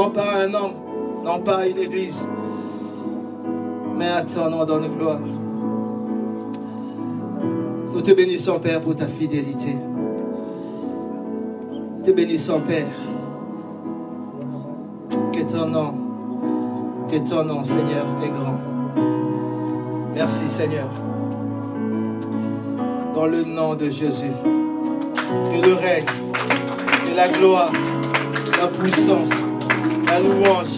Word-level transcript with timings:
non 0.00 0.08
pas 0.08 0.44
un 0.46 0.54
homme, 0.54 0.72
non 1.22 1.40
pas 1.40 1.66
une 1.66 1.76
église, 1.76 2.26
mais 3.98 4.08
à 4.08 4.22
ton 4.22 4.48
nom 4.48 4.60
la 4.60 4.88
gloire. 4.88 5.18
Nous 7.92 8.00
te 8.00 8.12
bénissons, 8.12 8.58
Père, 8.60 8.80
pour 8.80 8.96
ta 8.96 9.04
fidélité. 9.04 9.76
Nous 11.98 12.02
te 12.02 12.12
bénissons, 12.12 12.60
Père. 12.60 12.88
Que 15.34 15.42
ton 15.42 15.66
nom, 15.66 15.94
que 17.10 17.18
ton 17.18 17.44
nom, 17.44 17.62
Seigneur, 17.66 18.06
est 18.24 18.30
grand. 18.30 18.58
Merci, 20.14 20.48
Seigneur. 20.48 20.88
Dans 23.14 23.26
le 23.26 23.44
nom 23.44 23.74
de 23.74 23.90
Jésus, 23.90 24.32
que 25.52 25.66
le 25.66 25.74
règne, 25.74 26.06
que 27.04 27.14
la 27.14 27.28
gloire, 27.28 27.72
la 28.58 28.68
puissance, 28.68 29.49
louange 30.22 30.76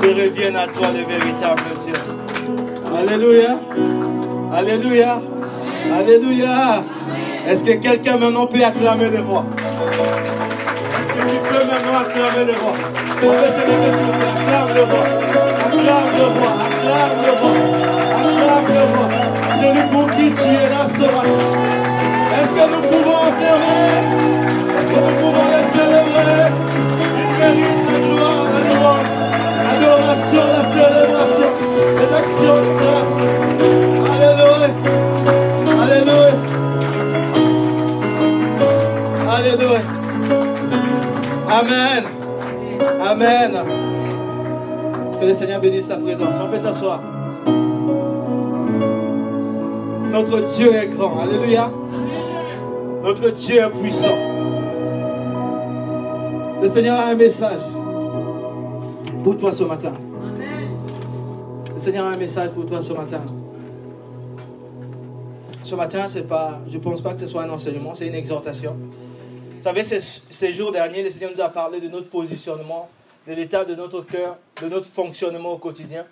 te 0.00 0.06
reviennent 0.08 0.56
à 0.56 0.66
toi, 0.66 0.88
le 0.92 1.04
véritable 1.04 1.62
Dieu. 1.84 1.94
Alléluia. 2.98 3.56
Alléluia. 4.52 5.22
Alléluia. 5.92 6.82
Est-ce 7.46 7.64
que 7.64 7.72
quelqu'un 7.72 8.16
maintenant 8.18 8.46
peut 8.46 8.62
acclamer 8.64 9.08
le 9.10 9.20
roi? 9.20 9.44
Est-ce 10.98 11.12
que 11.14 11.28
tu 11.28 11.36
peux 11.48 11.64
maintenant 11.64 11.98
acclamer 12.00 12.44
le 12.46 12.54
roi? 12.60 12.74
Acclame 13.22 14.74
le 14.74 14.82
roi. 14.82 15.04
Acclame 15.64 16.08
le 16.16 16.24
roi. 16.24 16.52
Acclame 16.66 17.18
le 17.24 17.32
roi. 17.40 17.52
Acclame 18.18 18.68
le 18.74 18.84
roi. 18.92 19.06
Celui 19.60 19.84
pour 19.90 20.06
qui 20.16 20.26
tu 20.32 20.48
es 20.48 20.68
là 20.68 20.82
ce 20.86 21.02
matin. 21.02 21.42
Est-ce 22.34 22.52
que 22.56 22.64
nous 22.74 22.82
pouvons 22.88 23.18
acclamer 23.28 23.98
Est-ce 24.78 24.92
que 24.92 24.98
nous 24.98 25.16
pouvons 25.20 25.46
les 25.52 25.64
célébrer? 25.78 26.91
La 27.42 27.98
gloire, 27.98 28.44
la 28.52 28.60
louange, 28.68 29.10
l'adoration, 29.64 30.44
la 30.54 30.62
célébration, 30.74 31.50
les 31.98 32.06
de 32.06 32.70
grâce. 32.78 33.14
Alléluia. 34.12 34.68
Alléluia. 35.82 36.34
Alléluia. 39.30 39.82
Amen. 41.48 42.02
Amen. 43.00 43.52
Que 45.20 45.26
le 45.26 45.34
Seigneur 45.34 45.60
bénisse 45.60 45.86
sa 45.86 45.96
présence. 45.96 46.34
On 46.42 46.48
peut 46.48 46.58
s'asseoir. 46.58 47.00
Notre 50.12 50.40
Dieu 50.52 50.74
est 50.74 50.86
grand. 50.86 51.20
Alléluia. 51.20 51.70
Notre 53.02 53.30
Dieu 53.32 53.56
est 53.56 53.80
puissant. 53.80 54.31
Le 56.72 56.76
Seigneur 56.76 57.00
a 57.00 57.08
un 57.08 57.14
message 57.16 57.60
pour 59.22 59.36
toi 59.36 59.52
ce 59.52 59.62
matin. 59.62 59.92
Le 61.74 61.78
Seigneur 61.78 62.06
a 62.06 62.12
un 62.12 62.16
message 62.16 62.48
pour 62.52 62.64
toi 62.64 62.80
ce 62.80 62.94
matin. 62.94 63.20
Ce 65.64 65.74
matin, 65.74 66.06
c'est 66.08 66.26
pas, 66.26 66.62
je 66.66 66.78
ne 66.78 66.82
pense 66.82 67.02
pas 67.02 67.12
que 67.12 67.20
ce 67.20 67.26
soit 67.26 67.42
un 67.42 67.50
enseignement, 67.50 67.94
c'est 67.94 68.06
une 68.06 68.14
exhortation. 68.14 68.74
Vous 69.58 69.62
savez, 69.62 69.84
ces, 69.84 70.00
ces 70.00 70.54
jours 70.54 70.72
derniers, 70.72 71.02
le 71.02 71.10
Seigneur 71.10 71.32
nous 71.36 71.42
a 71.42 71.50
parlé 71.50 71.78
de 71.78 71.88
notre 71.88 72.08
positionnement, 72.08 72.88
de 73.28 73.34
l'état 73.34 73.66
de 73.66 73.74
notre 73.74 74.00
cœur, 74.00 74.38
de 74.62 74.68
notre 74.70 74.86
fonctionnement 74.86 75.52
au 75.52 75.58
quotidien. 75.58 76.06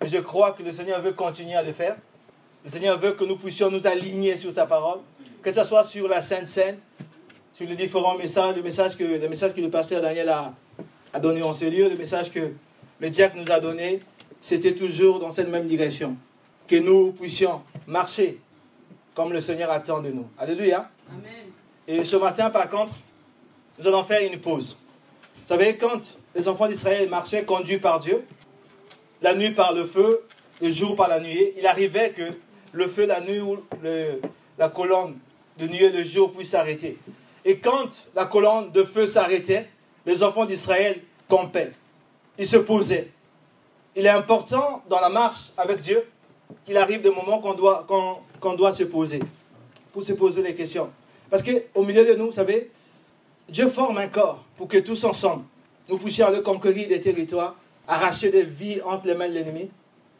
Et 0.00 0.06
je 0.06 0.18
crois 0.18 0.52
que 0.52 0.62
le 0.62 0.70
Seigneur 0.70 1.02
veut 1.02 1.14
continuer 1.14 1.56
à 1.56 1.64
le 1.64 1.72
faire. 1.72 1.96
Le 2.64 2.70
Seigneur 2.70 2.96
veut 2.96 3.14
que 3.14 3.24
nous 3.24 3.38
puissions 3.38 3.72
nous 3.72 3.88
aligner 3.88 4.36
sur 4.36 4.52
sa 4.52 4.66
parole, 4.66 5.00
que 5.42 5.52
ce 5.52 5.64
soit 5.64 5.82
sur 5.82 6.06
la 6.06 6.22
Sainte 6.22 6.46
Seine, 6.46 6.78
sur 7.56 7.66
les 7.66 7.74
différents 7.76 8.18
messages, 8.18 8.54
le 8.56 8.62
message 8.62 8.98
que, 8.98 9.04
le 9.04 9.28
message 9.30 9.54
que 9.54 9.60
le 9.62 9.70
pasteur 9.70 10.02
Daniel 10.02 10.28
a, 10.28 10.52
a 11.14 11.20
donné 11.20 11.42
en 11.42 11.54
ce 11.54 11.64
lieu, 11.64 11.88
le 11.88 11.96
message 11.96 12.30
que 12.30 12.52
le 13.00 13.08
diacre 13.10 13.34
nous 13.36 13.50
a 13.50 13.60
donné, 13.60 14.02
c'était 14.42 14.74
toujours 14.74 15.18
dans 15.20 15.32
cette 15.32 15.48
même 15.48 15.66
direction. 15.66 16.16
Que 16.68 16.76
nous 16.76 17.12
puissions 17.12 17.62
marcher 17.86 18.38
comme 19.14 19.32
le 19.32 19.40
Seigneur 19.40 19.70
attend 19.70 20.02
de 20.02 20.10
nous. 20.10 20.26
Alléluia. 20.36 20.90
Et 21.88 22.04
ce 22.04 22.16
matin, 22.16 22.50
par 22.50 22.68
contre, 22.68 22.92
nous 23.78 23.86
allons 23.86 24.04
faire 24.04 24.20
une 24.30 24.38
pause. 24.38 24.76
Vous 25.36 25.48
savez, 25.48 25.76
quand 25.78 26.00
les 26.34 26.46
enfants 26.48 26.68
d'Israël 26.68 27.08
marchaient 27.08 27.44
conduits 27.44 27.78
par 27.78 28.00
Dieu, 28.00 28.22
la 29.22 29.34
nuit 29.34 29.52
par 29.52 29.72
le 29.72 29.86
feu, 29.86 30.24
le 30.60 30.70
jour 30.72 30.94
par 30.94 31.08
la 31.08 31.20
nuée, 31.20 31.54
il 31.58 31.66
arrivait 31.66 32.10
que 32.10 32.22
le 32.72 32.86
feu, 32.86 33.06
la 33.06 33.22
nuit 33.22 33.40
ou 33.40 33.56
le- 33.82 34.20
la 34.58 34.68
colonne 34.68 35.16
de 35.58 35.66
nuée, 35.66 35.88
le 35.88 36.04
jour 36.04 36.34
puisse 36.34 36.50
s'arrêter. 36.50 36.98
Et 37.48 37.58
quand 37.58 37.88
la 38.14 38.26
colonne 38.26 38.72
de 38.72 38.82
feu 38.82 39.06
s'arrêtait, 39.06 39.68
les 40.04 40.22
enfants 40.24 40.44
d'Israël 40.46 41.00
campaient. 41.28 41.70
Ils 42.38 42.46
se 42.46 42.56
posaient. 42.56 43.08
Il 43.94 44.04
est 44.04 44.10
important 44.10 44.82
dans 44.90 45.00
la 45.00 45.08
marche 45.08 45.52
avec 45.56 45.80
Dieu 45.80 46.02
qu'il 46.64 46.76
arrive 46.76 47.00
des 47.02 47.10
moments 47.10 47.38
qu'on 47.38 47.54
doit, 47.54 47.86
qu'on- 47.88 48.54
doit 48.56 48.74
se 48.74 48.82
poser, 48.84 49.20
pour 49.92 50.02
se 50.02 50.12
poser 50.12 50.42
les 50.42 50.54
questions. 50.56 50.90
Parce 51.30 51.42
qu'au 51.42 51.82
milieu 51.82 52.04
de 52.04 52.14
nous, 52.18 52.26
vous 52.26 52.32
savez, 52.32 52.70
Dieu 53.48 53.68
forme 53.68 53.98
un 53.98 54.08
corps 54.08 54.44
pour 54.56 54.66
que 54.68 54.78
tous 54.78 55.04
ensemble, 55.04 55.44
nous 55.88 55.98
puissions 55.98 56.26
aller 56.26 56.42
conquérir 56.42 56.88
des 56.88 57.00
territoires, 57.00 57.54
arracher 57.86 58.30
des 58.30 58.42
vies 58.42 58.80
entre 58.84 59.06
les 59.06 59.14
mains 59.14 59.28
de 59.28 59.34
l'ennemi. 59.34 59.70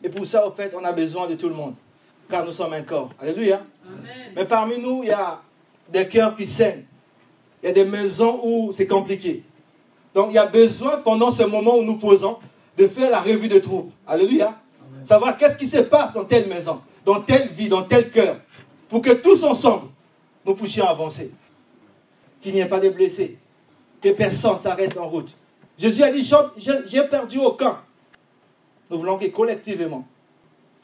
Et 0.03 0.09
pour 0.09 0.25
ça, 0.27 0.47
au 0.47 0.53
fait, 0.53 0.73
on 0.77 0.85
a 0.85 0.93
besoin 0.93 1.27
de 1.27 1.35
tout 1.35 1.49
le 1.49 1.55
monde, 1.55 1.75
car 2.31 2.45
nous 2.45 2.53
sommes 2.53 2.73
un 2.73 2.83
corps. 2.83 3.11
Alléluia. 3.21 3.65
Mais 4.37 4.45
parmi 4.45 4.79
nous, 4.79 5.03
il 5.03 5.09
y 5.09 5.13
a 5.13 5.41
des 5.89 6.07
cœurs 6.09 6.35
qui 6.37 6.47
saignent. 6.47 6.85
Il 7.63 7.67
y 7.67 7.69
a 7.71 7.73
des 7.73 7.85
maisons 7.85 8.41
où 8.45 8.73
c'est 8.73 8.87
compliqué. 8.87 9.43
Donc, 10.15 10.29
il 10.31 10.35
y 10.35 10.39
a 10.39 10.47
besoin, 10.47 10.99
pendant 10.99 11.31
ce 11.31 11.43
moment 11.43 11.77
où 11.77 11.83
nous 11.83 11.97
posons, 11.97 12.37
de 12.77 12.87
faire 12.89 13.11
la 13.11 13.21
revue 13.21 13.49
de 13.49 13.59
troupes. 13.59 13.93
Alléluia. 14.07 14.59
Savoir 15.05 15.37
qu'est-ce 15.37 15.57
qui 15.57 15.67
se 15.67 15.79
passe 15.79 16.13
dans 16.13 16.25
telle 16.25 16.49
maison, 16.49 16.81
dans 17.05 17.21
telle 17.21 17.49
vie, 17.49 17.69
dans 17.69 17.83
tel 17.83 18.11
cœur, 18.11 18.37
pour 18.89 19.01
que 19.03 19.11
tous 19.11 19.45
ensemble, 19.45 19.89
nous 20.45 20.55
puissions 20.55 20.87
avancer. 20.87 21.33
Qu'il 22.41 22.55
n'y 22.55 22.61
ait 22.61 22.69
pas 22.69 22.81
de 22.81 22.89
blessés, 22.89 23.39
que 24.01 24.11
personne 24.11 24.61
s'arrête 24.61 24.97
en 24.99 25.09
route. 25.09 25.37
Jésus 25.79 26.03
a 26.03 26.11
dit, 26.11 26.29
j'ai 26.87 27.03
perdu 27.05 27.39
aucun. 27.39 27.79
Nous 28.91 28.99
voulons 28.99 29.19
que 29.19 29.27
collectivement, 29.27 30.07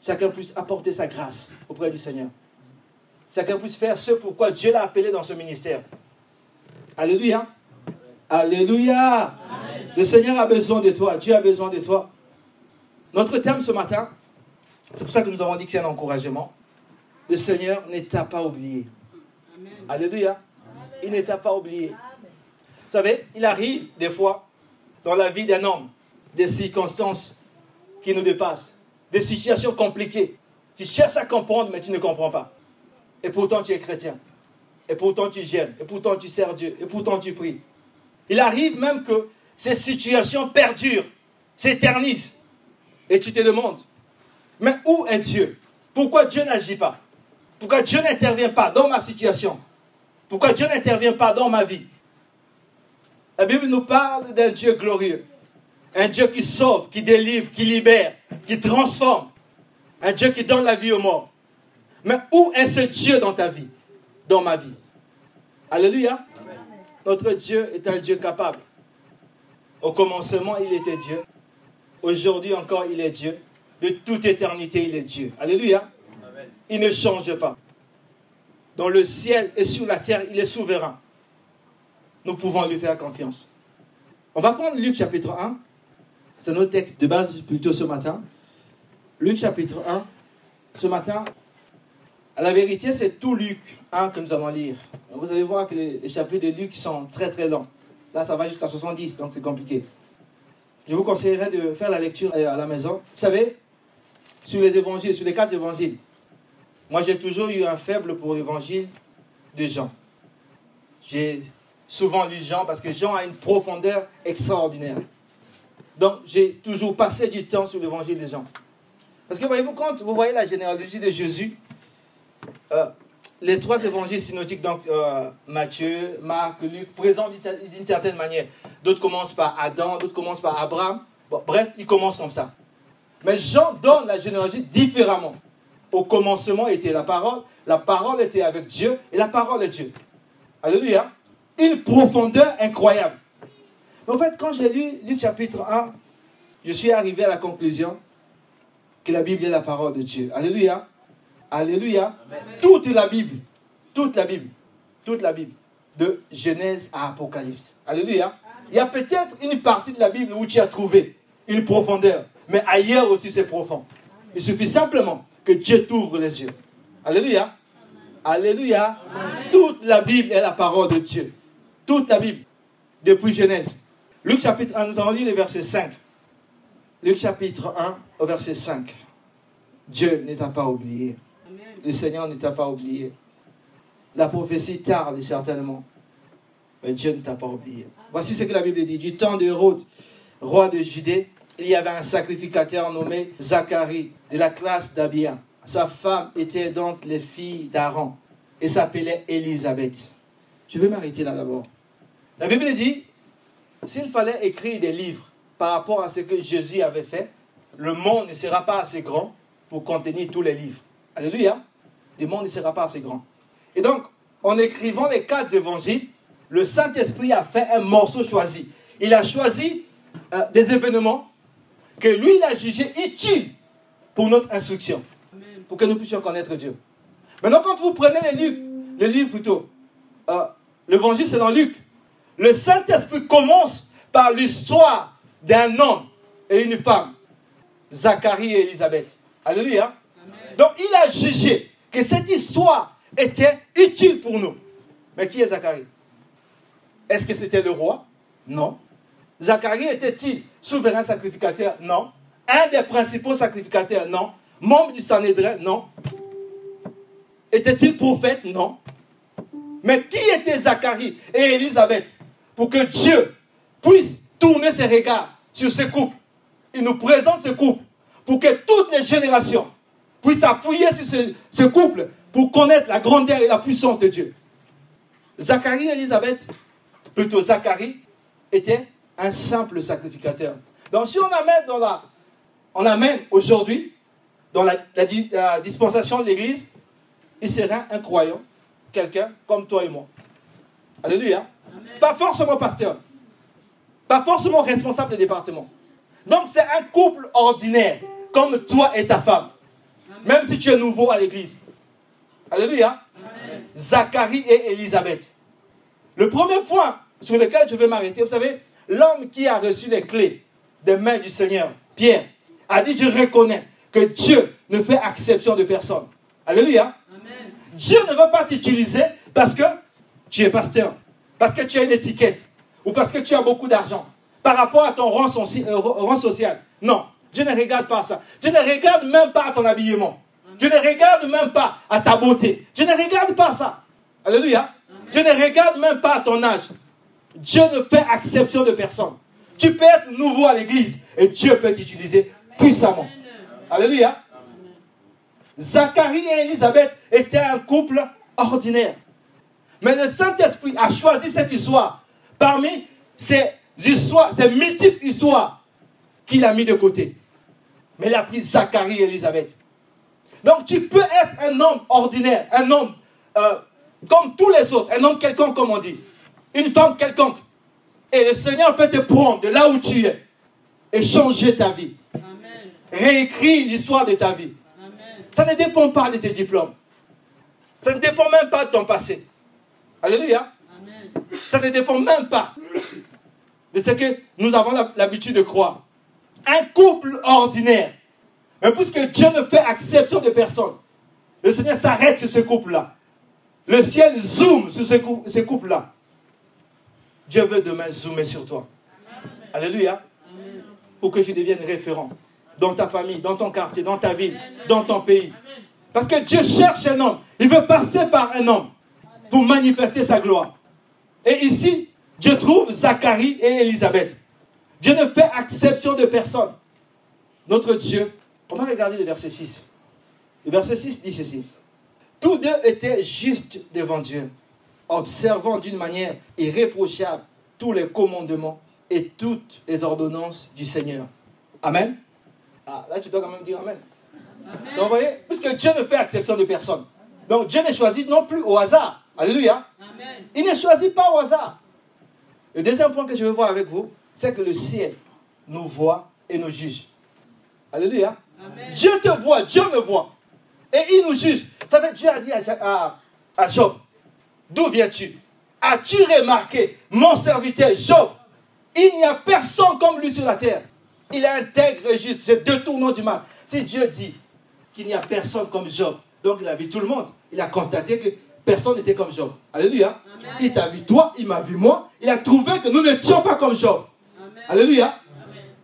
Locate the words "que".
15.21-15.29, 15.65-15.71, 39.03-39.29, 94.09-94.19, 95.67-95.75, 112.81-112.91, 119.39-119.45, 149.03-149.11, 165.45-165.51, 188.43-188.53, 206.21-206.41, 221.99-222.07, 225.77-225.85, 241.93-242.03, 247.27-247.35, 262.69-262.83, 268.39-268.51, 313.91-313.99, 319.53-319.63, 321.53-321.61, 323.11-323.19, 383.91-384.19, 401.11-401.19, 406.07-406.19, 443.05-443.15, 444.33-444.41, 467.99-468.09, 472.59-472.69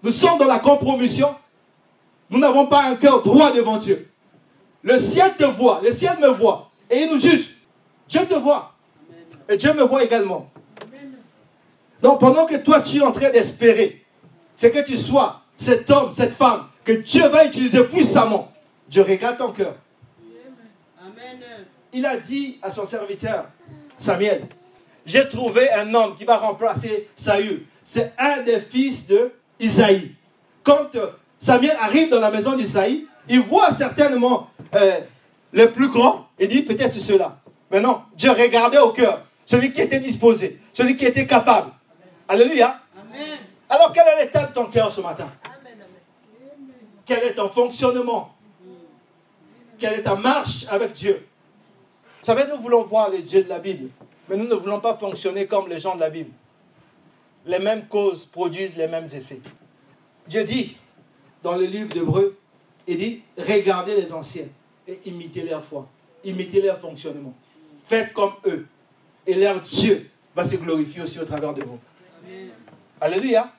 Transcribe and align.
Nous 0.01 0.12
sommes 0.12 0.38
dans 0.39 0.48
la 0.48 0.59
compromission. 0.59 1.36
Nous 2.29 2.39
n'avons 2.39 2.67
pas 2.67 2.83
un 2.83 2.95
cœur 2.95 3.21
droit 3.21 3.51
devant 3.51 3.77
Dieu. 3.77 4.09
Le 4.81 4.98
ciel 4.98 5.36
te 5.38 5.43
voit, 5.43 5.81
le 5.83 5.91
ciel 5.91 6.17
me 6.19 6.27
voit. 6.27 6.71
Et 6.89 7.03
il 7.03 7.12
nous 7.12 7.19
juge. 7.19 7.57
Dieu 8.07 8.25
te 8.25 8.36
voit. 8.36 8.74
Et 9.48 9.57
Dieu 9.57 9.74
me 9.74 9.83
voit 9.83 10.03
également. 10.03 10.50
Donc 12.01 12.19
pendant 12.19 12.45
que 12.45 12.55
toi 12.55 12.81
tu 12.81 12.98
es 12.98 13.01
en 13.01 13.12
train 13.12 13.29
d'espérer, 13.29 14.05
c'est 14.55 14.71
que 14.71 14.79
tu 14.79 14.95
sois 14.95 15.41
cet 15.57 15.89
homme, 15.91 16.12
cette 16.12 16.33
femme, 16.33 16.67
que 16.86 16.93
Dieu 16.93 17.27
va 17.27 17.45
utiliser 17.45 17.83
puissamment. 17.83 18.51
Dieu 18.88 19.03
regarde 19.03 19.38
ton 19.38 19.51
cœur. 19.51 19.75
Il 21.91 22.05
a 22.05 22.17
dit 22.17 22.59
à 22.62 22.71
son 22.71 22.86
serviteur, 22.86 23.45
Samuel, 23.98 24.48
j'ai 25.05 25.27
trouvé 25.27 25.69
un 25.71 25.93
homme 25.93 26.15
qui 26.15 26.24
va 26.24 26.38
remplacer 26.38 27.09
Saül. 27.15 27.65
C'est 27.91 28.13
un 28.19 28.43
des 28.43 28.60
fils 28.60 29.08
de 29.08 29.31
Isaïe. 29.60 30.12
Quand 30.62 30.93
euh, 30.93 31.08
Samuel 31.39 31.75
arrive 31.81 32.12
dans 32.12 32.19
la 32.19 32.29
maison 32.29 32.55
d'Isaïe, 32.55 33.08
il 33.27 33.39
voit 33.39 33.74
certainement 33.74 34.48
euh, 34.75 35.00
le 35.51 35.72
plus 35.72 35.88
grand 35.88 36.27
et 36.38 36.46
dit 36.46 36.62
peut-être 36.62 36.93
c'est 36.93 37.00
cela. 37.00 37.39
Mais 37.72 37.81
non, 37.81 38.03
Dieu 38.15 38.29
regardait 38.29 38.77
au 38.77 38.91
cœur, 38.91 39.24
celui 39.43 39.74
qui 39.74 39.81
était 39.81 40.00
disposé, 40.00 40.60
celui 40.72 40.98
qui 40.98 41.05
était 41.08 41.25
capable. 41.25 41.72
Alléluia. 42.27 42.79
Alors 43.67 43.91
quel 43.91 44.05
est 44.08 44.24
l'état 44.24 44.46
de 44.46 44.53
ton 44.53 44.65
cœur 44.65 44.91
ce 44.91 45.01
matin? 45.01 45.27
Quel 47.08 47.24
est 47.24 47.34
ton 47.34 47.50
fonctionnement? 47.50 48.36
Quelle 49.79 49.96
est 49.96 50.03
ta 50.03 50.13
marche 50.13 50.67
avec 50.69 50.93
Dieu? 50.93 51.27
Vous 52.19 52.25
savez, 52.25 52.43
nous 52.51 52.62
voulons 52.62 52.84
voir 52.84 53.10
les 53.10 53.24
dieux 53.24 53.46
de 53.46 53.50
la 53.50 53.58
Bible, 53.58 53.89
mais 54.29 54.38
nous 54.38 54.46
ne 54.46 54.53
voulons 54.53 54.79
pas 54.79 54.93
fonctionner 54.93 55.48
comme 55.48 55.67
les 55.67 55.79
gens 55.79 55.96
de 55.96 56.01
la 56.01 56.12
Bible. 56.12 56.29
Les 57.46 57.60
mêmes 57.60 57.88
causes 57.88 58.25
produisent 58.25 58.75
les 58.75 58.88
mêmes 58.88 59.05
effets. 59.05 59.41
Dieu 60.27 60.43
dit 60.43 60.77
dans 61.41 61.55
le 61.55 61.65
livre 61.65 61.93
d'Hébreu, 61.93 62.38
il 62.88 62.98
dit, 62.98 63.22
regardez 63.38 63.96
les 63.96 64.12
anciens 64.13 64.48
et 64.88 65.00
imitez 65.05 65.43
leur 65.43 65.63
foi, 65.63 65.88
imitez 66.24 66.62
leur 66.62 66.79
fonctionnement. 66.79 67.34
Faites 67.86 68.13
comme 68.13 68.34
eux. 68.46 68.67
Et 69.25 69.36
leur 69.36 69.62
Dieu 69.62 70.10
va 70.36 70.43
se 70.43 70.55
glorifier 70.55 71.01
aussi 71.01 71.19
au 71.19 71.25
travers 71.25 71.53
de 71.53 71.63
vous. 71.63 71.79
Alléluia. 73.00 73.51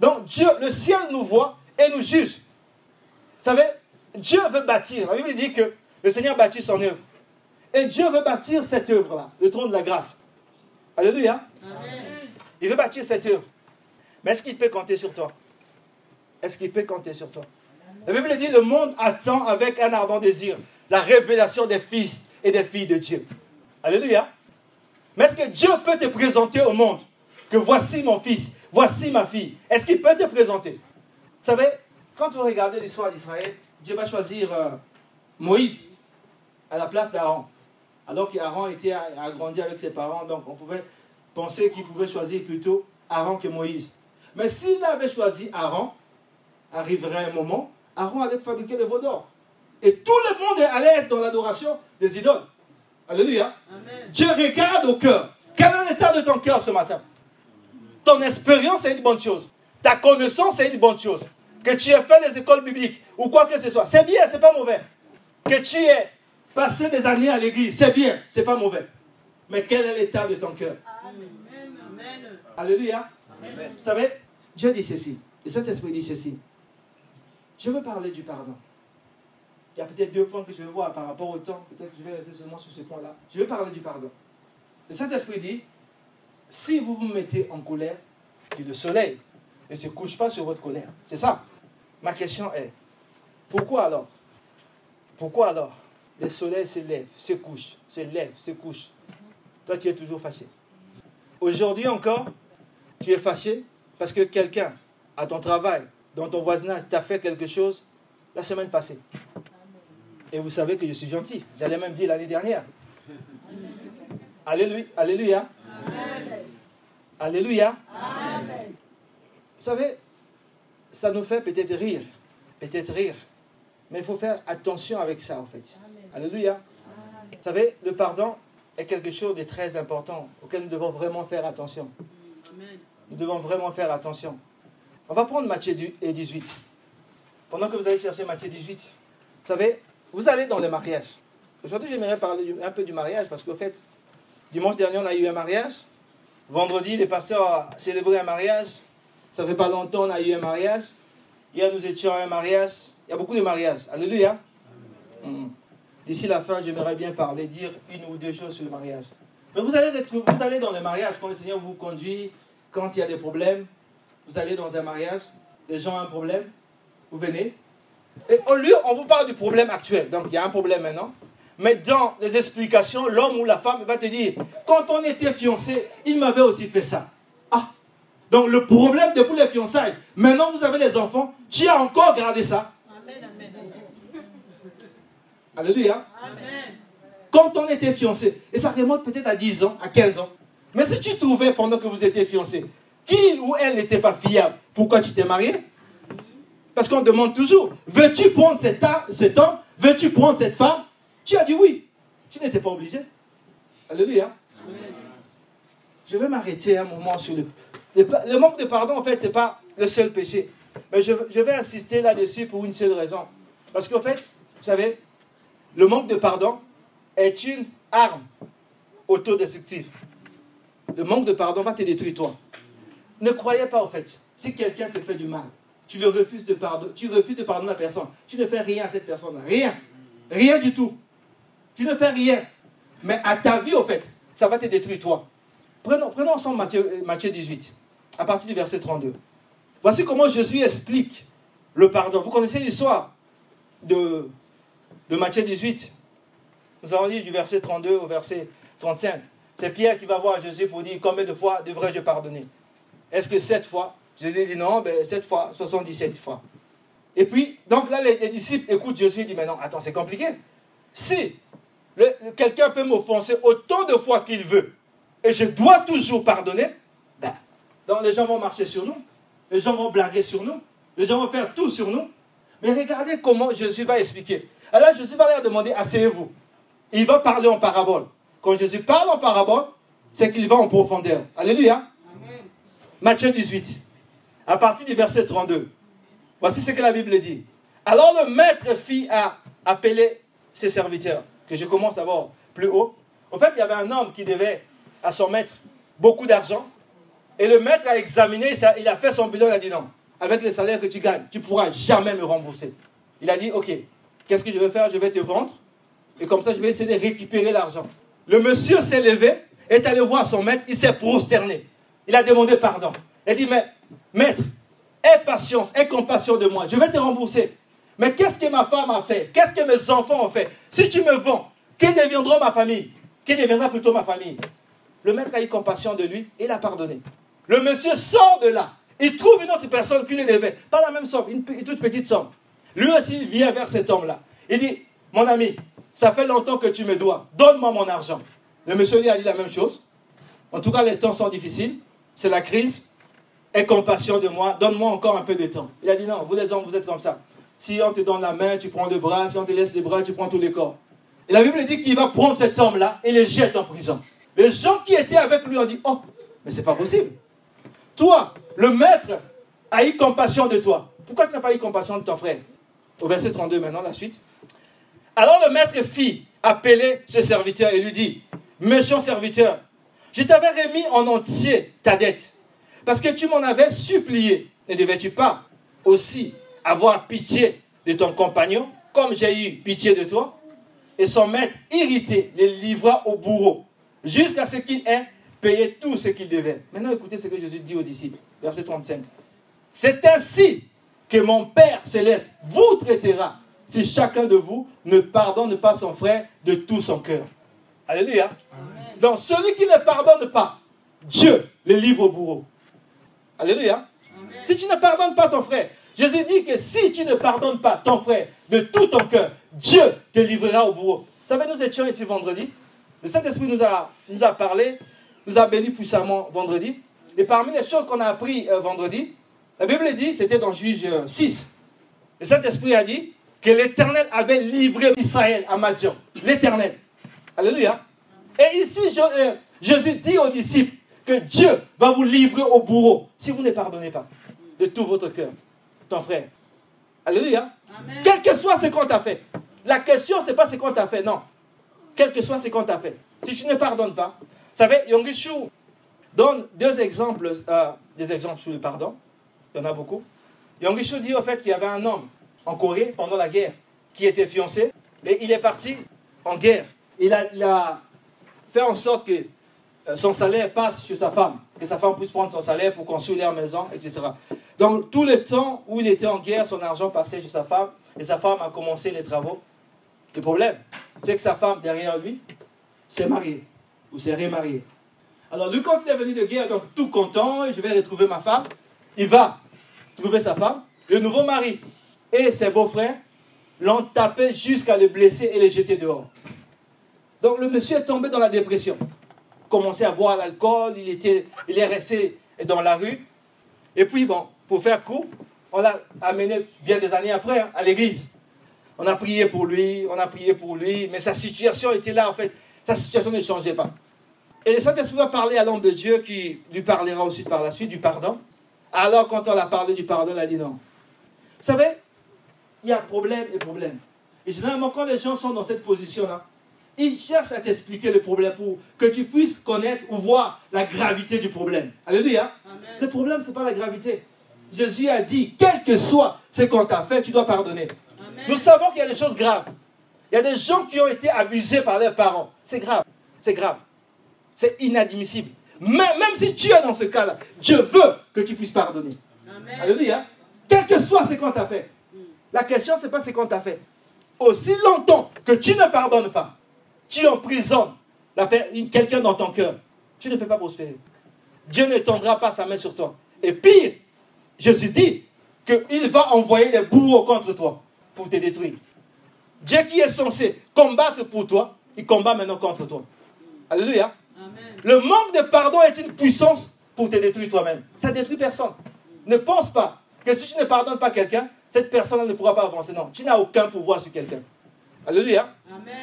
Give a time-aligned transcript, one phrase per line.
[0.00, 2.36] Donc Dieu, le ciel nous voit et nous juge.
[2.36, 3.64] Vous savez,
[4.14, 5.08] Dieu veut bâtir.
[5.08, 5.72] La Bible dit que
[6.02, 6.98] le Seigneur bâtit son œuvre.
[7.72, 10.16] Et Dieu veut bâtir cette œuvre-là, le trône de la grâce.
[10.96, 11.44] Alléluia.
[12.64, 13.42] Il veut bâtir cette œuvre.
[14.24, 15.30] Mais est-ce qu'il peut compter sur toi?
[16.40, 17.42] Est-ce qu'il peut compter sur toi?
[18.06, 20.56] La Bible dit le monde attend avec un ardent désir
[20.88, 23.26] la révélation des fils et des filles de Dieu.
[23.82, 24.26] Alléluia.
[25.14, 27.00] Mais est-ce que Dieu peut te présenter au monde
[27.50, 29.58] que voici mon fils, voici ma fille?
[29.68, 30.72] Est-ce qu'il peut te présenter?
[30.72, 31.68] Vous savez,
[32.16, 34.70] quand vous regardez l'histoire d'Israël, Dieu va choisir euh,
[35.38, 35.88] Moïse
[36.70, 37.44] à la place d'Aaron.
[38.06, 40.82] Alors qu'Aaron était a grandi avec ses parents, donc on pouvait
[41.34, 43.92] penser qu'il pouvait choisir plutôt Aaron que Moïse.
[44.36, 45.90] Mais s'il avait choisi Aaron,
[46.72, 49.28] arriverait un moment, Aaron allait fabriquer des veaux d'or.
[49.82, 52.42] Et tout le monde allait être dans l'adoration des idoles.
[53.08, 53.54] Alléluia.
[54.10, 55.28] Dieu regarde au cœur.
[55.56, 57.02] Quel est l'état de ton cœur ce matin?
[58.04, 59.50] Ton expérience est une bonne chose.
[59.82, 61.20] Ta connaissance est une bonne chose.
[61.62, 63.86] Que tu aies fait les écoles bibliques ou quoi que ce soit.
[63.86, 64.80] C'est bien, c'est pas mauvais.
[65.48, 66.08] Que tu aies
[66.54, 68.86] passé des années à l'église, c'est bien, c'est pas mauvais.
[69.50, 70.76] Mais quel est l'état de ton cœur?
[72.56, 73.08] Alléluia.
[73.40, 74.08] Vous savez,
[74.56, 75.18] Dieu dit ceci.
[75.44, 76.38] Et cet esprit dit ceci.
[77.58, 78.54] Je veux parler du pardon.
[79.76, 81.66] Il y a peut-être deux points que je vais voir par rapport au temps.
[81.70, 83.14] Peut-être que je vais rester seulement sur ce point-là.
[83.32, 84.10] Je veux parler du pardon.
[84.88, 85.62] Le Saint-Esprit dit,
[86.48, 87.96] si vous vous mettez en colère,
[88.50, 89.18] que le soleil
[89.68, 90.88] ne se couche pas sur votre colère.
[91.06, 91.44] C'est ça.
[92.02, 92.72] Ma question est,
[93.48, 94.06] pourquoi alors?
[95.16, 95.72] Pourquoi alors
[96.20, 98.90] le soleil se lève, se couche, se lève, se couche?
[99.66, 100.46] Toi, tu es toujours fâché.
[101.40, 102.26] Aujourd'hui encore,
[103.00, 103.64] tu es fâché
[103.98, 104.72] parce que quelqu'un,
[105.16, 107.84] à ton travail, dans ton voisinage, t'a fait quelque chose
[108.34, 108.98] la semaine passée.
[110.32, 111.44] Et vous savez que je suis gentil.
[111.58, 112.64] J'allais même dire l'année dernière.
[114.46, 115.48] Alléluia.
[117.20, 117.76] Alléluia.
[119.58, 119.96] Vous savez,
[120.90, 122.02] ça nous fait peut-être rire.
[122.58, 123.14] Peut-être rire.
[123.90, 125.78] Mais il faut faire attention avec ça, en fait.
[126.12, 126.60] Alléluia.
[127.30, 128.34] Vous savez, le pardon
[128.76, 131.88] est quelque chose de très important auquel nous devons vraiment faire attention.
[133.10, 134.38] Nous devons vraiment faire attention.
[135.08, 136.44] On va prendre Matthieu 18.
[137.50, 138.78] Pendant que vous allez chercher Matthieu 18,
[139.44, 139.80] vous savez,
[140.12, 141.16] vous allez dans le mariage.
[141.64, 143.82] Aujourd'hui, j'aimerais parler un peu du mariage parce qu'au fait,
[144.52, 145.84] dimanche dernier, on a eu un mariage.
[146.48, 148.68] Vendredi, les pasteurs ont célébré un mariage.
[149.32, 150.84] Ça fait pas longtemps, on a eu un mariage.
[151.54, 152.72] Hier, nous étions à un mariage.
[153.06, 153.82] Il y a beaucoup de mariages.
[153.92, 154.38] Alléluia.
[155.22, 155.48] Hmm.
[156.06, 159.04] D'ici la fin, j'aimerais bien parler, dire une ou deux choses sur le mariage.
[159.54, 162.30] Mais vous allez, vous allez dans le mariage, quand le Seigneur vous conduit,
[162.74, 163.66] quand il y a des problèmes,
[164.28, 165.20] vous allez dans un mariage,
[165.68, 166.44] les gens ont un problème,
[167.10, 167.54] vous venez.
[168.28, 170.10] Et au lieu, on vous parle du problème actuel.
[170.10, 171.14] Donc, il y a un problème maintenant.
[171.58, 174.34] Mais dans les explications, l'homme ou la femme va te dire,
[174.66, 177.08] quand on était fiancé, il m'avait aussi fait ça.
[177.50, 177.68] Ah,
[178.30, 182.42] donc le problème depuis les fiançailles, maintenant vous avez les enfants, tu as encore gardé
[182.42, 182.72] ça.
[182.90, 183.52] Amen, amen.
[185.56, 186.04] Alléluia.
[186.20, 186.74] Amen.
[187.30, 190.30] Quand on était fiancé, et ça remonte peut-être à 10 ans, à 15 ans.
[190.74, 192.66] Mais si tu trouvais pendant que vous étiez fiancé,
[193.04, 195.54] qu'il ou elle n'était pas fiable, pourquoi tu t'es marié?
[196.74, 198.82] Parce qu'on demande toujours, veux-tu prendre cet,
[199.38, 199.58] homme?
[199.78, 200.84] Veux-tu prendre cette femme?
[201.24, 201.86] Tu as dit oui.
[202.28, 203.00] Tu n'étais pas obligé.
[203.88, 204.34] Alléluia.
[206.06, 207.46] Je vais m'arrêter un moment sur le...
[207.96, 210.50] Le, manque de pardon, en fait, ce n'est pas le seul péché.
[210.90, 213.20] Mais je vais insister là-dessus pour une seule raison.
[213.72, 214.98] Parce qu'en fait, vous savez,
[215.76, 216.58] le manque de pardon
[217.16, 218.22] est une arme
[219.06, 219.86] autodestructive.
[220.96, 222.34] Le manque de pardon va te détruire toi.
[223.20, 225.44] Ne croyez pas, en fait, si quelqu'un te fait du mal,
[225.86, 228.84] tu le refuses de pardonner, tu refuses de pardonner la personne, tu ne fais rien
[228.84, 229.74] à cette personne Rien.
[230.30, 230.96] Rien du tout.
[231.74, 232.42] Tu ne fais rien.
[233.02, 235.28] Mais à ta vie, au fait, ça va te détruire toi.
[235.82, 237.72] Prenons, prenons ensemble Matthieu, Matthieu 18,
[238.18, 239.14] à partir du verset 32.
[239.82, 241.26] Voici comment Jésus explique
[241.74, 242.22] le pardon.
[242.22, 243.14] Vous connaissez l'histoire
[243.82, 244.30] de,
[245.10, 245.92] de Matthieu 18
[246.82, 248.48] Nous avons dit du verset 32 au verset
[248.78, 249.20] 35.
[249.56, 252.46] C'est Pierre qui va voir Jésus pour dire combien de fois devrais-je pardonner?
[253.10, 253.94] Est-ce que sept fois?
[254.20, 256.42] Jésus dit non, ben, sept fois, 77 fois.
[257.16, 259.92] Et puis, donc là, les, les disciples écoutent Jésus et disent Mais non, attends, c'est
[259.92, 260.26] compliqué.
[260.92, 261.36] Si
[262.36, 264.72] quelqu'un peut m'offenser autant de fois qu'il veut,
[265.22, 266.66] et je dois toujours pardonner,
[267.20, 267.32] ben,
[267.86, 268.96] donc les gens vont marcher sur nous,
[269.50, 270.60] les gens vont blaguer sur nous,
[270.96, 272.10] les gens vont faire tout sur nous.
[272.62, 274.48] Mais regardez comment Jésus va expliquer.
[274.72, 276.32] Alors Jésus va leur demander, asseyez-vous.
[276.92, 278.06] Il va parler en parabole.
[278.44, 279.64] Quand Jésus parle en parabole,
[280.12, 281.22] c'est qu'il va en profondeur.
[281.34, 281.82] Alléluia.
[283.00, 283.74] Matthieu 18,
[284.46, 285.70] à partir du verset 32.
[286.42, 287.42] Voici ce que la Bible dit.
[287.86, 290.20] Alors le maître fit à appeler
[290.52, 292.94] ses serviteurs que je commence à voir plus haut.
[293.32, 294.62] En fait, il y avait un homme qui devait
[295.02, 295.54] à son maître
[295.98, 296.66] beaucoup d'argent.
[297.38, 299.88] Et le maître a examiné, il a fait son bilan, il a dit non,
[300.20, 302.74] avec le salaire que tu gagnes, tu ne pourras jamais me rembourser.
[303.22, 303.70] Il a dit, ok,
[304.28, 304.90] qu'est-ce que je vais faire?
[304.92, 305.54] Je vais te vendre.
[306.20, 307.86] Et comme ça, je vais essayer de récupérer l'argent.
[308.26, 309.34] Le monsieur s'est levé,
[309.68, 311.66] est allé voir son maître, il s'est prosterné.
[312.06, 312.92] Il a demandé pardon.
[313.26, 313.64] Il dit, mais
[314.12, 314.42] maître,
[315.02, 317.56] aie patience, aie compassion de moi, je vais te rembourser.
[317.98, 319.30] Mais qu'est-ce que ma femme a fait?
[319.32, 320.48] Qu'est-ce que mes enfants ont fait?
[320.70, 322.90] Si tu me vends, que deviendra ma famille?
[323.24, 324.36] Qui deviendra plutôt ma famille?
[325.02, 327.00] Le maître a eu compassion de lui et l'a pardonné.
[327.46, 328.72] Le monsieur sort de là.
[329.00, 330.56] Il trouve une autre personne qui lui devait.
[330.70, 332.30] Pas la même somme, une, toute petite somme.
[332.74, 334.20] Lui aussi, il vient vers cet homme-là.
[334.48, 334.82] Il dit,
[335.12, 335.56] mon ami,
[335.94, 337.26] ça fait longtemps que tu me dois.
[337.36, 338.20] Donne-moi mon argent.
[338.66, 339.82] Le monsieur lui a dit la même chose.
[340.52, 341.76] En tout cas, les temps sont difficiles.
[342.16, 342.82] C'est la crise.
[343.52, 344.56] Aie compassion de moi.
[344.58, 345.70] Donne-moi encore un peu de temps.
[345.82, 347.20] Il a dit, non, vous les hommes, vous êtes comme ça.
[347.58, 349.28] Si on te donne la main, tu prends le bras.
[349.28, 350.76] Si on te laisse les bras, tu prends tous les corps.
[351.28, 354.00] Et la Bible dit qu'il va prendre cet homme-là et le jette en prison.
[354.36, 356.00] Les gens qui étaient avec lui ont dit Oh,
[356.44, 357.12] mais c'est pas possible.
[357.96, 359.20] Toi, le maître,
[359.70, 360.88] a eu compassion de toi.
[361.06, 362.38] Pourquoi tu n'as pas eu compassion de ton frère?
[363.00, 364.20] Au verset 32 maintenant, la suite.
[365.16, 368.22] Alors le maître fit appeler ce serviteur et lui dit
[368.60, 369.60] Méchant serviteur,
[370.12, 372.32] je t'avais remis en entier ta dette
[372.84, 374.50] parce que tu m'en avais supplié.
[374.68, 375.44] Ne devais-tu pas
[375.84, 380.38] aussi avoir pitié de ton compagnon, comme j'ai eu pitié de toi?
[380.96, 383.64] Et son maître, irrité, le livra au bourreau,
[384.04, 385.04] jusqu'à ce qu'il ait
[385.40, 386.62] payé tout ce qu'il devait.
[386.72, 389.00] Maintenant, écoutez ce que Jésus dit aux disciples, verset 35.
[389.72, 390.64] C'est ainsi
[391.08, 393.40] que mon Père céleste vous traitera
[393.74, 397.26] si chacun de vous ne pardonne pas son frère de tout son cœur.
[397.88, 398.30] Alléluia.
[399.00, 400.60] Donc, celui qui ne pardonne pas,
[401.02, 402.44] Dieu le livre au bourreau.
[403.36, 403.88] Alléluia.
[404.44, 407.82] Si tu ne pardonnes pas ton frère, Jésus dit que si tu ne pardonnes pas
[407.84, 409.82] ton frère de tout ton cœur, Dieu
[410.12, 410.98] te livrera au bourreau.
[410.98, 412.50] Vous savez, nous étions ici vendredi.
[413.02, 414.78] Le Saint-Esprit nous a, nous a parlé,
[415.26, 416.80] nous a béni puissamment vendredi.
[417.16, 419.16] Et parmi les choses qu'on a appris euh, vendredi,
[419.58, 421.50] la Bible dit, c'était dans Juge 6.
[422.20, 423.13] Le Saint-Esprit a dit
[423.44, 425.94] que l'Éternel avait livré Israël à Madian.
[426.24, 426.78] L'Éternel.
[427.36, 427.78] Alléluia.
[428.38, 433.30] Et ici, euh, Jésus dit aux disciples que Dieu va vous livrer au bourreau si
[433.32, 434.06] vous ne pardonnez pas
[434.58, 435.28] de tout votre cœur
[435.90, 436.28] ton frère.
[437.04, 437.50] Alléluia.
[438.02, 439.22] Quel que soit ce qu'on t'a fait.
[439.66, 441.20] La question, ce n'est pas ce qu'on t'a fait, non.
[441.94, 442.96] Quel que soit ce qu'on t'a fait.
[443.22, 444.16] Si tu ne pardonnes pas.
[444.20, 445.50] Vous savez, Yongishu
[446.14, 448.94] donne deux exemples, euh, des exemples sur le pardon.
[449.54, 450.02] il y en a beaucoup.
[450.62, 452.08] Yongishu dit au fait qu'il y avait un homme
[452.46, 453.52] en Corée pendant la guerre
[453.92, 454.72] qui était fiancé
[455.04, 455.76] et il est parti
[456.24, 456.66] en guerre.
[456.98, 457.80] Il a, il a
[458.50, 459.26] fait en sorte que
[459.88, 462.86] euh, son salaire passe chez sa femme, que sa femme puisse prendre son salaire pour
[462.86, 464.00] construire leur maison, etc.
[464.58, 467.70] Donc tout le temps où il était en guerre, son argent passait chez sa femme
[467.98, 469.40] et sa femme a commencé les travaux.
[470.14, 470.56] Le problème,
[471.02, 472.20] c'est que sa femme derrière lui
[472.88, 473.44] s'est mariée
[473.92, 474.64] ou s'est remariée.
[475.30, 478.20] Alors lui, quand il est venu de guerre, donc tout content, je vais retrouver ma
[478.20, 478.44] femme,
[478.96, 479.38] il va
[479.96, 481.60] trouver sa femme, le nouveau mari
[482.14, 482.94] et ses beaux-frères
[483.60, 486.08] l'ont tapé jusqu'à le blesser et le jeter dehors.
[487.22, 488.76] Donc le monsieur est tombé dans la dépression.
[489.48, 490.98] Commencé à boire l'alcool, il,
[491.48, 493.06] il est resté dans la rue.
[493.76, 495.06] Et puis, bon, pour faire court,
[495.52, 498.08] on l'a amené bien des années après hein, à l'église.
[498.76, 502.10] On a prié pour lui, on a prié pour lui, mais sa situation était là
[502.10, 502.32] en fait.
[502.64, 503.70] Sa situation ne changeait pas.
[504.44, 507.52] Et le Saint-Esprit va parler à l'homme de Dieu qui lui parlera aussi par la
[507.52, 508.18] suite du pardon.
[508.72, 510.58] Alors quand on a parlé du pardon, il a dit non.
[511.38, 511.68] Vous savez,
[512.64, 513.78] il y a problème et problème.
[514.26, 516.24] Et généralement, quand les gens sont dans cette position-là,
[516.76, 521.18] ils cherchent à t'expliquer le problème pour que tu puisses connaître ou voir la gravité
[521.18, 521.70] du problème.
[521.86, 522.32] Alléluia.
[522.80, 524.02] Le problème, ce n'est pas la gravité.
[524.52, 527.68] Jésus a dit, quel que soit ce qu'on t'a fait, tu dois pardonner.
[528.28, 529.44] Nous savons qu'il y a des choses graves.
[530.10, 532.30] Il y a des gens qui ont été abusés par leurs parents.
[532.44, 532.84] C'est grave.
[533.20, 533.56] C'est grave.
[534.34, 535.30] C'est inadmissible.
[535.60, 538.96] Même, même si tu es dans ce cas-là, Dieu veut que tu puisses pardonner.
[539.60, 540.04] Alléluia.
[540.48, 541.70] Quel que soit ce qu'on t'a fait.
[542.34, 543.60] La question, ce n'est pas ce qu'on t'a fait.
[544.18, 546.36] Aussi longtemps que tu ne pardonnes pas,
[546.88, 547.72] tu emprisonnes
[548.70, 549.54] quelqu'un dans ton cœur,
[550.00, 550.76] tu ne peux pas prospérer.
[551.48, 552.96] Dieu ne tendra pas sa main sur toi.
[553.22, 553.72] Et pire,
[554.36, 555.04] Jésus dit
[555.46, 557.62] qu'il va envoyer des bourreaux contre toi
[557.94, 558.54] pour te détruire.
[559.42, 562.82] Dieu qui est censé combattre pour toi, il combat maintenant contre toi.
[563.48, 563.94] Alléluia.
[564.64, 567.62] Le manque de pardon est une puissance pour te détruire toi-même.
[567.76, 568.52] Ça détruit personne.
[569.06, 572.46] Ne pense pas que si tu ne pardonnes pas quelqu'un, cette personne ne pourra pas
[572.46, 572.72] avancer.
[572.72, 574.18] Non, tu n'as aucun pouvoir sur quelqu'un.
[574.84, 575.28] Alléluia.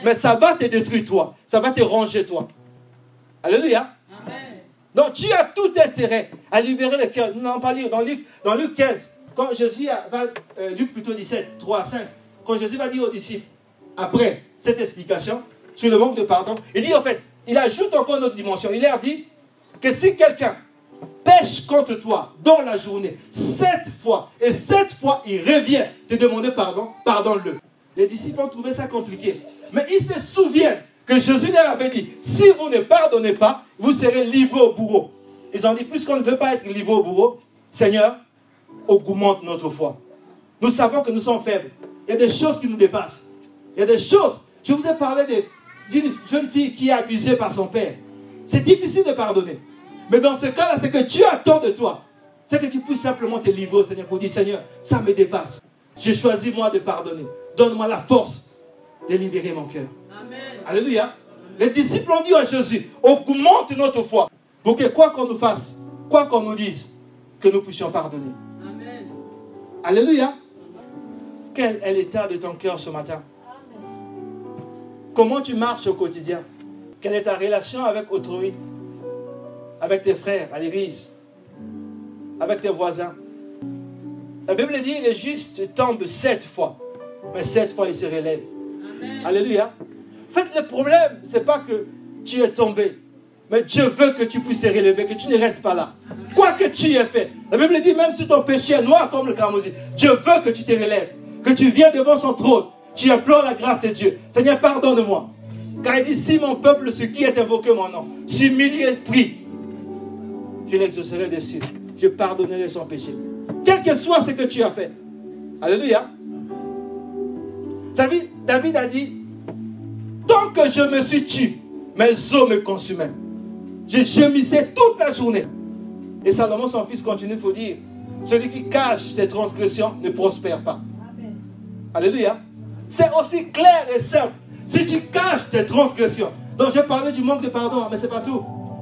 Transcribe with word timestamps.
Mais 0.04 0.14
ça 0.14 0.36
va 0.36 0.54
te 0.54 0.66
détruire 0.66 1.06
toi. 1.06 1.34
Ça 1.48 1.62
va 1.62 1.72
te 1.72 1.82
ranger 1.82 2.26
toi. 2.26 2.50
Alléluia. 3.42 3.90
Donc 4.94 5.14
tu 5.14 5.32
as 5.32 5.46
tout 5.46 5.72
intérêt 5.82 6.30
à 6.52 6.60
libérer 6.60 6.98
le 6.98 7.06
cœur. 7.08 7.30
Nous 7.34 7.42
n'allons 7.42 7.62
pas 7.62 7.72
lire 7.72 7.90
dans 7.90 8.02
Luc, 8.02 8.26
dans 8.44 8.56
Luc 8.56 8.74
15. 8.74 9.12
Quand 9.34 9.56
Jésus 9.56 9.88
va, 10.12 10.24
euh, 10.60 10.72
Luc 10.72 10.92
plutôt 10.92 11.14
17, 11.14 11.58
3 11.58 11.80
à 11.80 11.86
5. 11.86 12.02
Quand 12.46 12.60
Jésus 12.60 12.76
va 12.76 12.90
dire 12.90 13.04
aux 13.04 13.10
disciples, 13.10 13.46
après 13.96 14.44
cette 14.60 14.82
explication 14.82 15.42
sur 15.74 15.90
le 15.90 15.98
manque 15.98 16.18
de 16.18 16.24
pardon, 16.24 16.56
il 16.76 16.84
dit 16.84 16.94
en 16.94 17.02
fait, 17.02 17.22
il 17.48 17.58
ajoute 17.58 17.96
encore 17.96 18.18
une 18.18 18.26
autre 18.26 18.36
dimension. 18.36 18.72
Il 18.74 18.82
leur 18.82 19.00
dit 19.00 19.26
que 19.80 19.94
si 19.94 20.18
quelqu'un 20.18 20.58
pêche 21.24 21.66
contre 21.66 21.96
toi 21.96 22.34
dans 22.44 22.62
la 22.62 22.78
journée 22.78 23.18
sept 23.32 23.88
fois, 24.02 24.32
et 24.40 24.54
sept 24.54 24.94
fois 24.94 25.22
il 25.26 25.40
revient 25.40 25.84
te 26.08 26.16
demander 26.16 26.52
pardon, 26.52 26.90
pardonne-le. 27.06 27.60
Les 27.98 28.08
disciples 28.08 28.42
ont 28.42 28.48
trouvé 28.48 28.72
ça 28.74 28.88
compliqué. 28.88 29.42
Mais 29.74 29.86
ils 29.92 30.04
se 30.04 30.20
souviennent 30.20 30.82
que 31.06 31.20
Jésus 31.20 31.52
leur 31.52 31.70
avait 31.70 31.90
dit, 31.90 32.12
si 32.22 32.50
vous 32.58 32.70
ne 32.70 32.80
pardonnez 32.80 33.34
pas, 33.34 33.64
vous 33.78 33.92
serez 33.92 34.24
livré 34.26 34.62
au 34.62 34.74
bourreau. 34.74 35.12
Ils 35.54 35.66
ont 35.68 35.74
dit, 35.74 35.84
puisqu'on 35.84 36.16
ne 36.18 36.24
veut 36.24 36.38
pas 36.38 36.54
être 36.54 36.66
livré 36.66 36.94
au 36.94 37.04
bourreau, 37.04 37.40
Seigneur, 37.70 38.16
augmente 38.88 39.44
notre 39.44 39.70
foi. 39.70 39.98
Nous 40.62 40.70
savons 40.70 41.02
que 41.02 41.12
nous 41.12 41.20
sommes 41.20 41.44
faibles. 41.44 41.72
Il 42.08 42.12
y 42.12 42.14
a 42.14 42.18
des 42.18 42.30
choses 42.30 42.60
qui 42.60 42.68
nous 42.68 42.78
dépassent. 42.78 43.22
Il 43.76 43.80
y 43.80 43.84
a 43.84 43.86
des 43.86 43.98
choses. 43.98 44.40
Je 44.64 44.74
vous 44.74 44.86
ai 44.86 44.94
parlé 44.96 45.24
d'une 45.90 46.12
jeune 46.30 46.48
fille 46.48 46.74
qui 46.74 46.90
est 46.90 46.94
abusée 46.94 47.36
par 47.36 47.52
son 47.52 47.68
père. 47.68 47.96
C'est 48.46 48.64
difficile 48.64 49.04
de 49.04 49.14
pardonner. 49.14 49.60
Mais 50.12 50.20
dans 50.20 50.38
ce 50.38 50.48
cas-là, 50.48 50.76
c'est 50.78 50.92
que 50.92 51.02
Dieu 51.04 51.24
attend 51.32 51.62
de 51.62 51.70
toi. 51.70 52.02
C'est 52.46 52.60
que 52.60 52.66
tu 52.66 52.82
puisses 52.82 53.00
simplement 53.00 53.40
te 53.40 53.50
livrer 53.50 53.78
au 53.78 53.84
Seigneur 53.84 54.06
pour 54.08 54.20
dire, 54.20 54.30
Seigneur, 54.30 54.62
ça 54.82 55.02
me 55.02 55.14
dépasse. 55.14 55.62
J'ai 55.96 56.14
choisi 56.14 56.52
moi 56.52 56.70
de 56.70 56.80
pardonner. 56.80 57.26
Donne-moi 57.56 57.88
la 57.88 57.98
force 57.98 58.50
de 59.10 59.16
libérer 59.16 59.54
mon 59.54 59.64
cœur. 59.64 59.88
Alléluia. 60.68 61.14
Les 61.58 61.70
disciples 61.70 62.12
ont 62.12 62.24
dit 62.24 62.36
à 62.36 62.44
Jésus, 62.44 62.90
augmente 63.02 63.76
notre 63.78 64.04
foi. 64.04 64.30
Pour 64.64 64.76
que 64.76 64.84
quoi 64.90 65.12
qu'on 65.12 65.26
nous 65.26 65.38
fasse, 65.38 65.76
quoi 66.10 66.26
qu'on 66.26 66.42
nous 66.42 66.56
dise, 66.56 66.90
que 67.40 67.48
nous 67.48 67.62
puissions 67.62 67.90
pardonner. 67.90 68.34
Alléluia. 69.84 70.34
Quel 71.54 71.80
est 71.82 71.94
l'état 71.94 72.28
de 72.28 72.36
ton 72.36 72.54
cœur 72.56 72.78
ce 72.78 72.90
matin? 72.90 73.22
Comment 75.16 75.42
tu 75.42 75.56
marches 75.56 75.88
au 75.88 75.94
quotidien? 75.94 76.42
Quelle 77.00 77.14
est 77.14 77.24
ta 77.24 77.36
relation 77.36 77.84
avec 77.86 78.12
autrui? 78.12 78.54
Avec 79.82 80.04
tes 80.04 80.14
frères 80.14 80.48
à 80.54 80.60
l'église 80.60 81.10
Avec 82.40 82.62
tes 82.62 82.70
voisins 82.70 83.16
La 84.48 84.54
Bible 84.54 84.80
dit, 84.84 84.94
il 85.00 85.08
est 85.08 85.18
juste 85.18 85.74
tombe 85.74 86.06
sept 86.06 86.44
fois, 86.44 86.78
mais 87.34 87.42
sept 87.44 87.74
fois 87.74 87.88
il 87.88 87.96
se 87.96 88.06
relève. 88.06 88.42
Alléluia. 89.26 89.74
En 90.30 90.34
fait, 90.34 90.48
le 90.56 90.68
problème, 90.68 91.20
ce 91.24 91.38
n'est 91.38 91.44
pas 91.44 91.60
que 91.60 91.88
tu 92.24 92.42
es 92.42 92.50
tombé, 92.50 93.00
mais 93.50 93.64
Dieu 93.64 93.84
veut 93.84 94.12
que 94.14 94.24
tu 94.24 94.40
puisses 94.40 94.62
te 94.62 94.68
relever, 94.68 95.06
que 95.06 95.16
tu 95.16 95.28
ne 95.28 95.38
restes 95.38 95.64
pas 95.64 95.74
là. 95.74 95.94
Quoi 96.36 96.54
que 96.54 96.66
tu 96.66 96.92
aies 96.92 97.06
fait, 97.06 97.32
la 97.52 97.58
Bible 97.58 97.82
dit, 97.82 97.94
même 97.96 98.14
si 98.14 98.28
ton 98.28 98.44
péché 98.44 98.74
est 98.74 98.84
noir 98.84 99.10
comme 99.10 99.28
le 99.28 99.34
carmosi, 99.34 99.74
Dieu 99.98 100.12
veut 100.12 100.42
que 100.46 100.52
tu 100.52 100.64
te 100.64 100.72
relèves, 100.72 101.10
que 101.44 101.52
tu 101.52 101.70
viennes 101.70 101.94
devant 101.94 102.18
son 102.18 102.34
trône, 102.34 102.66
tu 102.96 103.10
implores 103.10 103.44
la 103.44 103.56
grâce 103.56 103.82
de 103.82 103.90
Dieu. 103.90 104.20
Seigneur, 104.32 104.60
pardonne-moi. 104.60 105.30
Car 105.84 105.98
il 105.98 106.04
dit, 106.04 106.16
si 106.16 106.40
mon 106.40 106.56
peuple, 106.56 106.94
ce 106.94 107.04
qui 107.04 107.24
est 107.24 107.38
invoqué 107.40 107.74
mon 107.74 107.90
nom, 107.90 108.06
s'humilie 108.28 108.84
et 108.84 108.94
prie, 108.94 109.41
je 110.72 110.78
l'exaucerai 110.78 111.28
dessus. 111.28 111.60
Je 111.98 112.08
pardonnerai 112.08 112.70
son 112.70 112.86
péché. 112.86 113.14
Quel 113.66 113.84
que 113.84 113.96
soit 113.96 114.24
ce 114.24 114.32
que 114.32 114.44
tu 114.44 114.64
as 114.64 114.72
fait. 114.72 114.92
Alléluia. 115.62 116.10
David 118.48 118.78
a 118.78 118.88
dit, 118.88 119.14
tant 120.28 120.50
que 120.54 120.70
je 120.70 120.82
me 120.82 121.02
suis 121.02 121.26
tué, 121.26 121.58
mes 121.98 122.10
os 122.10 122.50
me 122.50 122.62
consumaient. 122.62 123.12
Je 123.88 124.02
gémissais 124.04 124.70
toute 124.74 124.98
la 124.98 125.12
journée. 125.12 125.46
Et 126.24 126.32
Salomon, 126.32 126.68
son 126.68 126.86
fils, 126.86 127.02
continue 127.02 127.36
pour 127.36 127.52
dire, 127.52 127.76
celui 128.24 128.50
qui 128.50 128.70
cache 128.70 129.04
ses 129.04 129.28
transgressions 129.28 129.94
ne 130.02 130.10
prospère 130.10 130.62
pas. 130.62 130.80
Alléluia. 131.94 132.38
C'est 132.88 133.10
aussi 133.20 133.50
clair 133.50 133.88
et 133.94 134.00
simple. 134.00 134.34
Si 134.66 134.86
tu 134.86 135.02
caches 135.02 135.50
tes 135.52 135.66
transgressions, 135.66 136.30
donc 136.58 136.72
j'ai 136.74 136.84
parlé 136.84 137.12
du 137.12 137.22
manque 137.22 137.42
de 137.42 137.50
pardon, 137.50 137.88
mais 137.92 137.98
ce 137.98 138.04
n'est 138.04 138.10
pas 138.10 138.22
tout. 138.22 138.42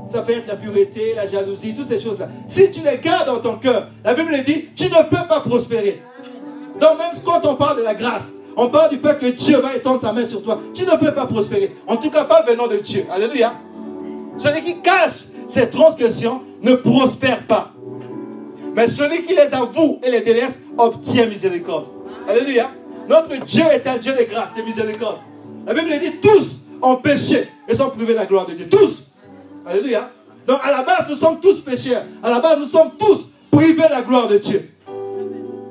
Ça 0.09 0.23
peut 0.23 0.33
être 0.33 0.47
la 0.47 0.55
pureté, 0.55 1.13
la 1.15 1.27
jalousie, 1.27 1.75
toutes 1.75 1.89
ces 1.89 1.99
choses-là. 1.99 2.27
Si 2.47 2.71
tu 2.71 2.81
les 2.81 2.97
gardes 2.97 3.27
dans 3.27 3.39
ton 3.39 3.57
cœur, 3.57 3.87
la 4.03 4.15
Bible 4.15 4.31
dit, 4.43 4.69
tu 4.75 4.85
ne 4.85 5.03
peux 5.03 5.27
pas 5.27 5.41
prospérer. 5.41 6.01
Donc 6.81 6.97
même 6.97 7.11
quand 7.23 7.45
on 7.45 7.55
parle 7.55 7.77
de 7.77 7.83
la 7.83 7.93
grâce, 7.93 8.29
on 8.57 8.69
parle 8.69 8.89
du 8.89 8.97
fait 8.97 9.17
que 9.19 9.27
Dieu 9.27 9.59
va 9.59 9.75
étendre 9.75 10.01
sa 10.01 10.11
main 10.11 10.25
sur 10.25 10.41
toi. 10.41 10.59
Tu 10.73 10.83
ne 10.83 10.97
peux 10.97 11.13
pas 11.13 11.27
prospérer. 11.27 11.75
En 11.87 11.97
tout 11.97 12.09
cas, 12.09 12.25
pas 12.25 12.41
venant 12.41 12.67
de 12.67 12.77
Dieu. 12.77 13.05
Alléluia. 13.13 13.53
Celui 14.35 14.63
qui 14.63 14.81
cache 14.81 15.25
ses 15.47 15.69
transgressions 15.69 16.41
ne 16.63 16.73
prospère 16.73 17.45
pas. 17.45 17.71
Mais 18.75 18.87
celui 18.87 19.23
qui 19.23 19.35
les 19.35 19.53
avoue 19.53 19.99
et 20.03 20.09
les 20.09 20.21
délaisse 20.21 20.59
obtient 20.77 21.27
miséricorde. 21.27 21.87
Alléluia. 22.27 22.71
Notre 23.07 23.35
Dieu 23.45 23.63
est 23.71 23.85
un 23.87 23.97
Dieu 23.97 24.13
de 24.13 24.23
grâce, 24.23 24.49
de 24.57 24.63
miséricorde. 24.63 25.17
La 25.67 25.73
Bible 25.73 25.91
dit 25.99 26.17
tous 26.21 26.59
ont 26.81 26.95
péché 26.95 27.47
et 27.67 27.75
sont 27.75 27.89
privés 27.89 28.13
de 28.13 28.19
la 28.19 28.25
gloire 28.25 28.45
de 28.45 28.53
Dieu. 28.53 28.67
Tous. 28.69 29.08
Alléluia. 29.65 30.11
Donc 30.47 30.59
à 30.63 30.71
la 30.71 30.83
base, 30.83 31.05
nous 31.09 31.15
sommes 31.15 31.39
tous 31.39 31.61
pécheurs. 31.61 32.03
À 32.23 32.29
la 32.29 32.39
base, 32.39 32.59
nous 32.59 32.65
sommes 32.65 32.91
tous 32.97 33.29
privés 33.51 33.83
de 33.83 33.91
la 33.91 34.01
gloire 34.01 34.27
de 34.27 34.37
Dieu. 34.37 34.69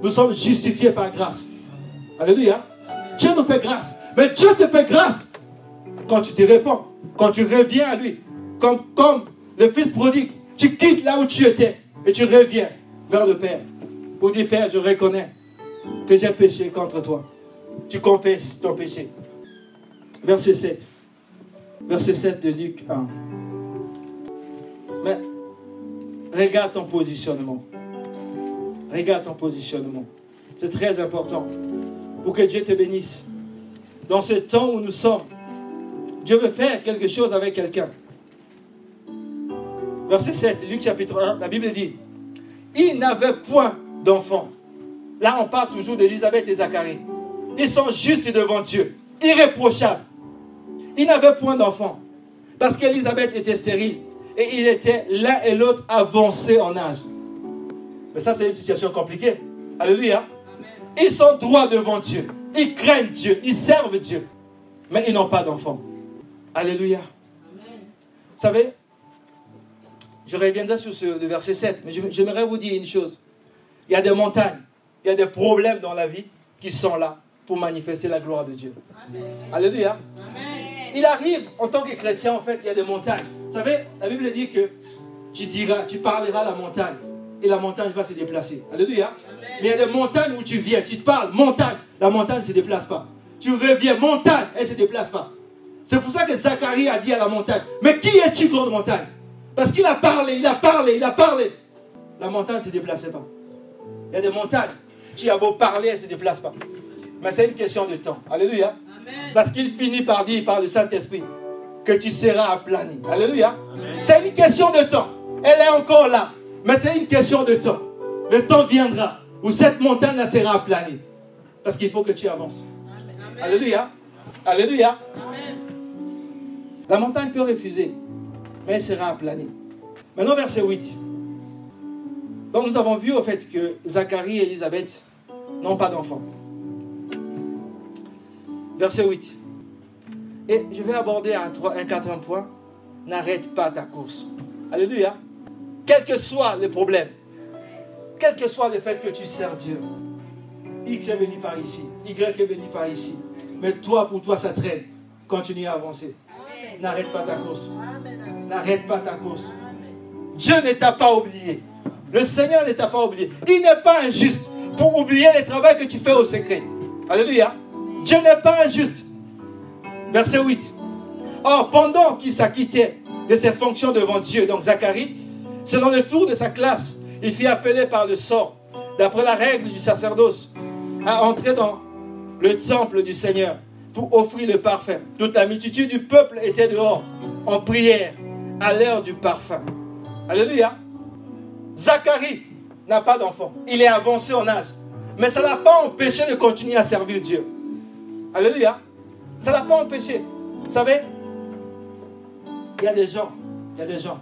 nous 0.03 0.11
sommes 0.11 0.35
justifiés 0.35 0.91
par 0.91 1.11
grâce. 1.11 1.47
Alléluia. 2.21 2.65
Dieu 3.19 3.31
nous 3.37 3.45
fait 3.45 3.63
grâce. 3.63 3.95
Mais 4.17 4.29
Dieu 4.31 4.49
te 4.57 4.67
fait 4.67 4.89
grâce 4.89 5.27
quand 6.09 6.23
tu 6.23 6.33
te 6.33 6.43
réponds, 6.43 6.81
quand 7.17 7.33
tu 7.33 7.45
reviens 7.45 7.89
à 7.89 7.97
lui. 7.97 8.21
Comme, 8.61 8.81
comme 8.95 9.23
le 9.57 9.71
fils 9.71 9.89
prodigue, 9.89 10.31
tu 10.57 10.77
quittes 10.77 11.05
là 11.05 11.19
où 11.21 11.27
tu 11.27 11.47
étais 11.47 11.77
et 12.05 12.13
tu 12.13 12.25
reviens 12.25 12.69
vers 13.09 13.27
le 13.27 13.39
Père 13.39 13.61
pour 14.19 14.33
dire 14.33 14.49
Père, 14.49 14.69
je 14.71 14.79
reconnais 14.79 15.31
que 16.09 16.17
j'ai 16.17 16.31
péché 16.31 16.69
contre 16.69 17.01
toi. 17.03 17.25
Tu 17.89 18.01
confesses 18.01 18.61
ton 18.61 18.75
péché. 18.75 19.09
Verset 20.25 20.53
7. 20.53 20.87
Verset 21.89 22.15
7 22.15 22.41
de 22.41 22.51
Luc 22.51 22.85
1. 22.89 23.09
Regarde 26.33 26.73
ton 26.73 26.85
positionnement. 26.85 27.65
Regarde 28.93 29.25
ton 29.25 29.35
positionnement. 29.35 30.05
C'est 30.57 30.71
très 30.71 30.99
important 31.01 31.47
pour 32.25 32.35
que 32.35 32.43
Dieu 32.43 32.63
te 32.63 32.73
bénisse. 32.73 33.25
Dans 34.09 34.21
ce 34.21 34.35
temps 34.35 34.71
où 34.71 34.81
nous 34.81 34.91
sommes, 34.91 35.23
Dieu 36.25 36.39
veut 36.39 36.51
faire 36.51 36.83
quelque 36.83 37.09
chose 37.09 37.33
avec 37.33 37.55
quelqu'un. 37.55 37.89
Verset 40.09 40.33
7, 40.33 40.59
Luc 40.71 40.83
chapitre 40.83 41.23
1, 41.23 41.39
la 41.39 41.49
Bible 41.49 41.71
dit, 41.71 41.93
il 42.75 42.99
n'avait 42.99 43.35
point 43.35 43.77
d'enfant. 44.05 44.49
Là, 45.21 45.39
on 45.41 45.49
parle 45.49 45.71
toujours 45.71 45.97
d'Élisabeth 45.97 46.49
et 46.49 46.55
Zacharie. 46.55 46.99
Ils 47.59 47.69
sont 47.69 47.91
justes 47.91 48.33
devant 48.33 48.63
Dieu, 48.63 48.97
irréprochables. 49.23 50.01
Il 50.97 51.07
n'avait 51.07 51.35
point 51.37 51.57
d'enfant. 51.57 52.01
Parce 52.59 52.77
qu'Élisabeth 52.77 53.37
était 53.37 53.55
stérile. 53.55 53.99
Et 54.39 54.61
il 54.61 54.69
était 54.69 55.05
l'un 55.11 55.43
et 55.43 55.57
l'autre 55.57 55.85
avancés 55.89 56.61
en 56.61 56.77
âge. 56.77 56.99
Mais 58.15 58.21
ça, 58.21 58.35
c'est 58.35 58.47
une 58.47 58.53
situation 58.53 58.91
compliquée. 58.93 59.35
Alléluia. 59.81 60.25
Ils 60.97 61.11
sont 61.11 61.37
droits 61.39 61.67
devant 61.67 61.99
Dieu. 61.99 62.29
Ils 62.57 62.75
craignent 62.75 63.11
Dieu. 63.11 63.41
Ils 63.43 63.55
servent 63.55 63.99
Dieu. 63.99 64.27
Mais 64.93 65.05
ils 65.09 65.13
n'ont 65.13 65.29
pas 65.29 65.43
d'enfant. 65.43 65.81
Alléluia. 66.55 67.01
Vous 67.59 68.43
savez, 68.43 68.73
je 70.25 70.37
reviendrai 70.37 70.79
sur 70.79 70.95
ce, 70.95 71.07
le 71.07 71.27
verset 71.27 71.55
7, 71.55 71.83
mais 71.85 71.93
j'aimerais 72.11 72.47
vous 72.47 72.59
dire 72.59 72.75
une 72.75 72.87
chose. 72.87 73.19
Il 73.89 73.95
y 73.95 73.97
a 73.97 74.03
des 74.03 74.13
montagnes, 74.13 74.61
il 75.05 75.09
y 75.09 75.11
a 75.11 75.17
des 75.17 75.27
problèmes 75.27 75.81
dans 75.81 75.95
la 75.95 76.07
vie 76.07 76.27
qui 76.61 76.71
sont 76.71 76.97
là 76.97 77.19
pour 77.47 77.57
manifester 77.57 78.07
la 78.07 78.21
gloire 78.21 78.45
de 78.45 78.53
Dieu. 78.53 78.75
Alléluia. 79.53 79.99
Il 80.99 81.05
arrive, 81.05 81.49
en 81.61 81.69
tant 81.69 81.83
que 81.83 81.95
chrétien, 81.95 82.33
en 82.35 82.41
fait, 82.41 82.59
il 82.65 82.67
y 82.67 82.71
a 82.71 82.75
des 82.75 82.83
montagnes. 82.83 83.25
Vous 83.47 83.53
savez, 83.53 83.79
la 84.01 84.09
Bible 84.09 84.33
dit 84.33 84.49
que 84.49 84.69
tu 85.33 85.47
diras, 85.47 85.85
tu 85.85 85.99
parleras 85.99 86.41
à 86.41 86.47
la 86.47 86.57
montagne 86.57 86.97
et 87.41 87.47
la 87.47 87.59
montagne 87.59 87.93
va 87.95 88.03
se 88.03 88.15
déplacer. 88.15 88.65
Alléluia. 88.73 89.13
Mais 89.63 89.69
il 89.69 89.71
y 89.71 89.73
a 89.73 89.87
des 89.87 89.93
montagnes 89.93 90.33
où 90.37 90.43
tu 90.43 90.59
viens, 90.59 90.83
tu 90.83 90.99
te 90.99 91.05
parles, 91.05 91.31
montagne, 91.33 91.77
la 92.01 92.11
montagne 92.11 92.41
ne 92.41 92.45
se 92.45 92.51
déplace 92.51 92.87
pas. 92.87 93.07
Tu 93.39 93.53
reviens, 93.53 93.95
montagne, 93.95 94.49
elle 94.57 94.63
ne 94.63 94.67
se 94.67 94.75
déplace 94.75 95.11
pas. 95.11 95.31
C'est 95.85 96.01
pour 96.01 96.11
ça 96.11 96.25
que 96.25 96.37
Zacharie 96.37 96.89
a 96.89 96.99
dit 96.99 97.13
à 97.13 97.19
la 97.19 97.29
montagne, 97.29 97.63
mais 97.81 98.01
qui 98.01 98.19
es-tu, 98.19 98.49
grande 98.49 98.71
montagne? 98.71 99.07
Parce 99.55 99.71
qu'il 99.71 99.87
a 99.87 99.95
parlé, 99.95 100.35
il 100.35 100.47
a 100.47 100.55
parlé, 100.55 100.97
il 100.97 101.05
a 101.05 101.13
parlé. 101.13 101.53
La 102.21 102.29
montagne 102.29 102.57
ne 102.57 102.63
se 102.63 102.71
déplaçait 102.71 103.13
pas. 103.13 103.25
Il 104.11 104.17
y 104.17 104.19
a 104.19 104.21
des 104.21 104.31
montagnes, 104.31 104.71
tu 105.15 105.31
as 105.31 105.39
beau 105.39 105.53
parler, 105.53 105.91
elle 105.91 105.97
ne 105.97 106.01
se 106.01 106.07
déplace 106.09 106.41
pas. 106.41 106.53
Mais 107.23 107.31
c'est 107.31 107.45
une 107.45 107.55
question 107.55 107.87
de 107.87 107.95
temps. 107.95 108.19
Alléluia. 108.29 108.75
Parce 109.35 109.51
qu'il 109.51 109.71
finit 109.71 110.03
par 110.03 110.25
dire 110.25 110.45
par 110.45 110.61
le 110.61 110.67
Saint-Esprit 110.67 111.23
que 111.85 111.93
tu 111.93 112.11
seras 112.11 112.53
aplani. 112.53 113.01
Alléluia. 113.11 113.55
C'est 114.01 114.27
une 114.27 114.35
question 114.35 114.71
de 114.71 114.83
temps. 114.89 115.09
Elle 115.43 115.61
est 115.61 115.69
encore 115.71 116.09
là. 116.09 116.31
Mais 116.65 116.79
c'est 116.79 116.97
une 116.99 117.07
question 117.07 117.45
de 117.45 117.55
temps. 117.55 117.79
Le 118.31 118.47
temps 118.47 118.67
viendra 118.67 119.19
où 119.43 119.51
cette 119.51 119.81
montagne 119.81 120.29
sera 120.29 120.57
aplanie. 120.57 120.99
Parce 121.63 121.77
qu'il 121.77 121.91
faut 121.91 122.03
que 122.03 122.13
tu 122.13 122.29
avances. 122.29 122.65
Alléluia. 123.41 123.91
Alléluia. 124.45 124.99
La 126.89 126.99
montagne 126.99 127.31
peut 127.31 127.43
refuser, 127.43 127.93
mais 128.67 128.75
elle 128.75 128.83
sera 128.83 129.09
aplanie. 129.09 129.51
Maintenant, 130.17 130.35
verset 130.35 130.63
8. 130.63 130.95
Donc, 132.53 132.67
nous 132.67 132.77
avons 132.79 132.97
vu 132.97 133.13
au 133.13 133.23
fait 133.23 133.47
que 133.51 133.75
Zacharie 133.87 134.39
et 134.39 134.43
Elisabeth 134.45 135.03
n'ont 135.63 135.77
pas 135.77 135.91
d'enfant. 135.91 136.23
Verset 138.79 139.07
8. 139.07 139.37
Et 140.49 140.67
je 140.73 140.83
vais 140.83 140.95
aborder 140.95 141.35
un, 141.35 141.51
3, 141.51 141.77
un 141.77 141.85
quatrième 141.85 142.21
point. 142.21 142.49
N'arrête 143.07 143.55
pas 143.55 143.71
ta 143.71 143.83
course. 143.83 144.27
Alléluia. 144.73 145.17
Quel 145.87 146.05
que 146.05 146.19
soit 146.19 146.57
le 146.57 146.69
problème, 146.69 147.09
quel 148.21 148.37
que 148.37 148.47
soit 148.47 148.69
le 148.69 148.81
fait 148.81 149.01
que 149.01 149.09
tu 149.09 149.25
sers 149.25 149.57
Dieu, 149.57 149.81
X 150.87 151.09
est 151.09 151.17
béni 151.17 151.37
par 151.37 151.59
ici, 151.59 151.85
Y 152.07 152.41
est 152.41 152.47
béni 152.47 152.69
par 152.71 152.87
ici. 152.87 153.17
Mais 153.61 153.73
toi, 153.73 154.09
pour 154.09 154.21
toi, 154.21 154.37
ça 154.37 154.51
traîne. 154.51 154.83
Continue 155.27 155.67
à 155.67 155.73
avancer. 155.73 156.15
N'arrête 156.81 157.11
pas 157.11 157.23
ta 157.23 157.37
course. 157.37 157.71
N'arrête 158.49 158.87
pas 158.87 158.99
ta 158.99 159.15
course. 159.15 159.51
Dieu 160.37 160.55
ne 160.65 160.73
t'a 160.73 160.93
pas 160.93 161.15
oublié. 161.15 161.63
Le 162.13 162.23
Seigneur 162.23 162.67
ne 162.67 162.73
t'a 162.73 162.87
pas 162.87 163.05
oublié. 163.05 163.31
Il 163.47 163.63
n'est 163.63 163.83
pas 163.83 164.03
injuste 164.03 164.49
pour 164.77 164.97
oublier 164.99 165.29
le 165.39 165.45
travail 165.45 165.79
que 165.79 165.85
tu 165.85 165.99
fais 165.99 166.13
au 166.13 166.25
secret. 166.25 166.63
Alléluia. 167.09 167.55
Dieu 168.09 168.17
n'est 168.23 168.41
pas 168.41 168.65
injuste. 168.65 169.05
Verset 170.15 170.43
8. 170.43 170.73
Or, 171.45 171.69
pendant 171.71 172.15
qu'il 172.15 172.33
s'acquittait 172.33 173.01
de 173.29 173.37
ses 173.37 173.53
fonctions 173.53 173.93
devant 173.93 174.19
Dieu, 174.19 174.47
donc 174.47 174.63
Zacharie, 174.63 175.15
selon 175.67 175.91
le 175.91 176.01
tour 176.01 176.25
de 176.25 176.35
sa 176.35 176.49
classe, 176.49 176.97
il 177.23 177.31
fit 177.31 177.47
appeler 177.47 177.85
par 177.85 178.07
le 178.07 178.17
sort, 178.17 178.57
d'après 178.99 179.25
la 179.25 179.35
règle 179.35 179.69
du 179.69 179.79
sacerdoce, 179.79 180.51
à 181.05 181.23
entrer 181.23 181.53
dans 181.53 181.83
le 182.41 182.59
temple 182.59 183.03
du 183.03 183.13
Seigneur 183.13 183.57
pour 183.93 184.17
offrir 184.17 184.49
le 184.49 184.57
parfum. 184.57 185.01
Toute 185.19 185.35
la 185.35 185.45
multitude 185.45 185.91
du 185.91 185.99
peuple 185.99 186.41
était 186.43 186.69
dehors, 186.69 187.05
en 187.45 187.61
prière, 187.61 188.15
à 188.61 188.73
l'heure 188.73 189.03
du 189.03 189.13
parfum. 189.13 189.61
Alléluia. 190.31 190.73
Zacharie 191.77 192.45
n'a 192.89 193.03
pas 193.03 193.19
d'enfant. 193.19 193.53
Il 193.71 193.83
est 193.83 193.87
avancé 193.87 194.33
en 194.33 194.49
âge. 194.49 194.69
Mais 195.19 195.29
ça 195.29 195.43
n'a 195.43 195.57
pas 195.57 195.83
empêché 195.85 196.23
de 196.25 196.37
continuer 196.37 196.77
à 196.77 196.85
servir 196.85 197.21
Dieu. 197.21 197.45
Alléluia. 198.35 198.79
Ça 199.41 199.53
n'a 199.53 199.63
pas 199.63 199.83
empêché. 199.83 200.23
Vous 200.65 200.71
savez, 200.71 201.01
il 202.79 202.85
y 202.85 202.89
a 202.89 202.93
des 202.93 203.07
gens, 203.07 203.33
il 203.75 203.81
y 203.81 203.83
a 203.83 203.87
des 203.87 203.99
gens, 203.99 204.19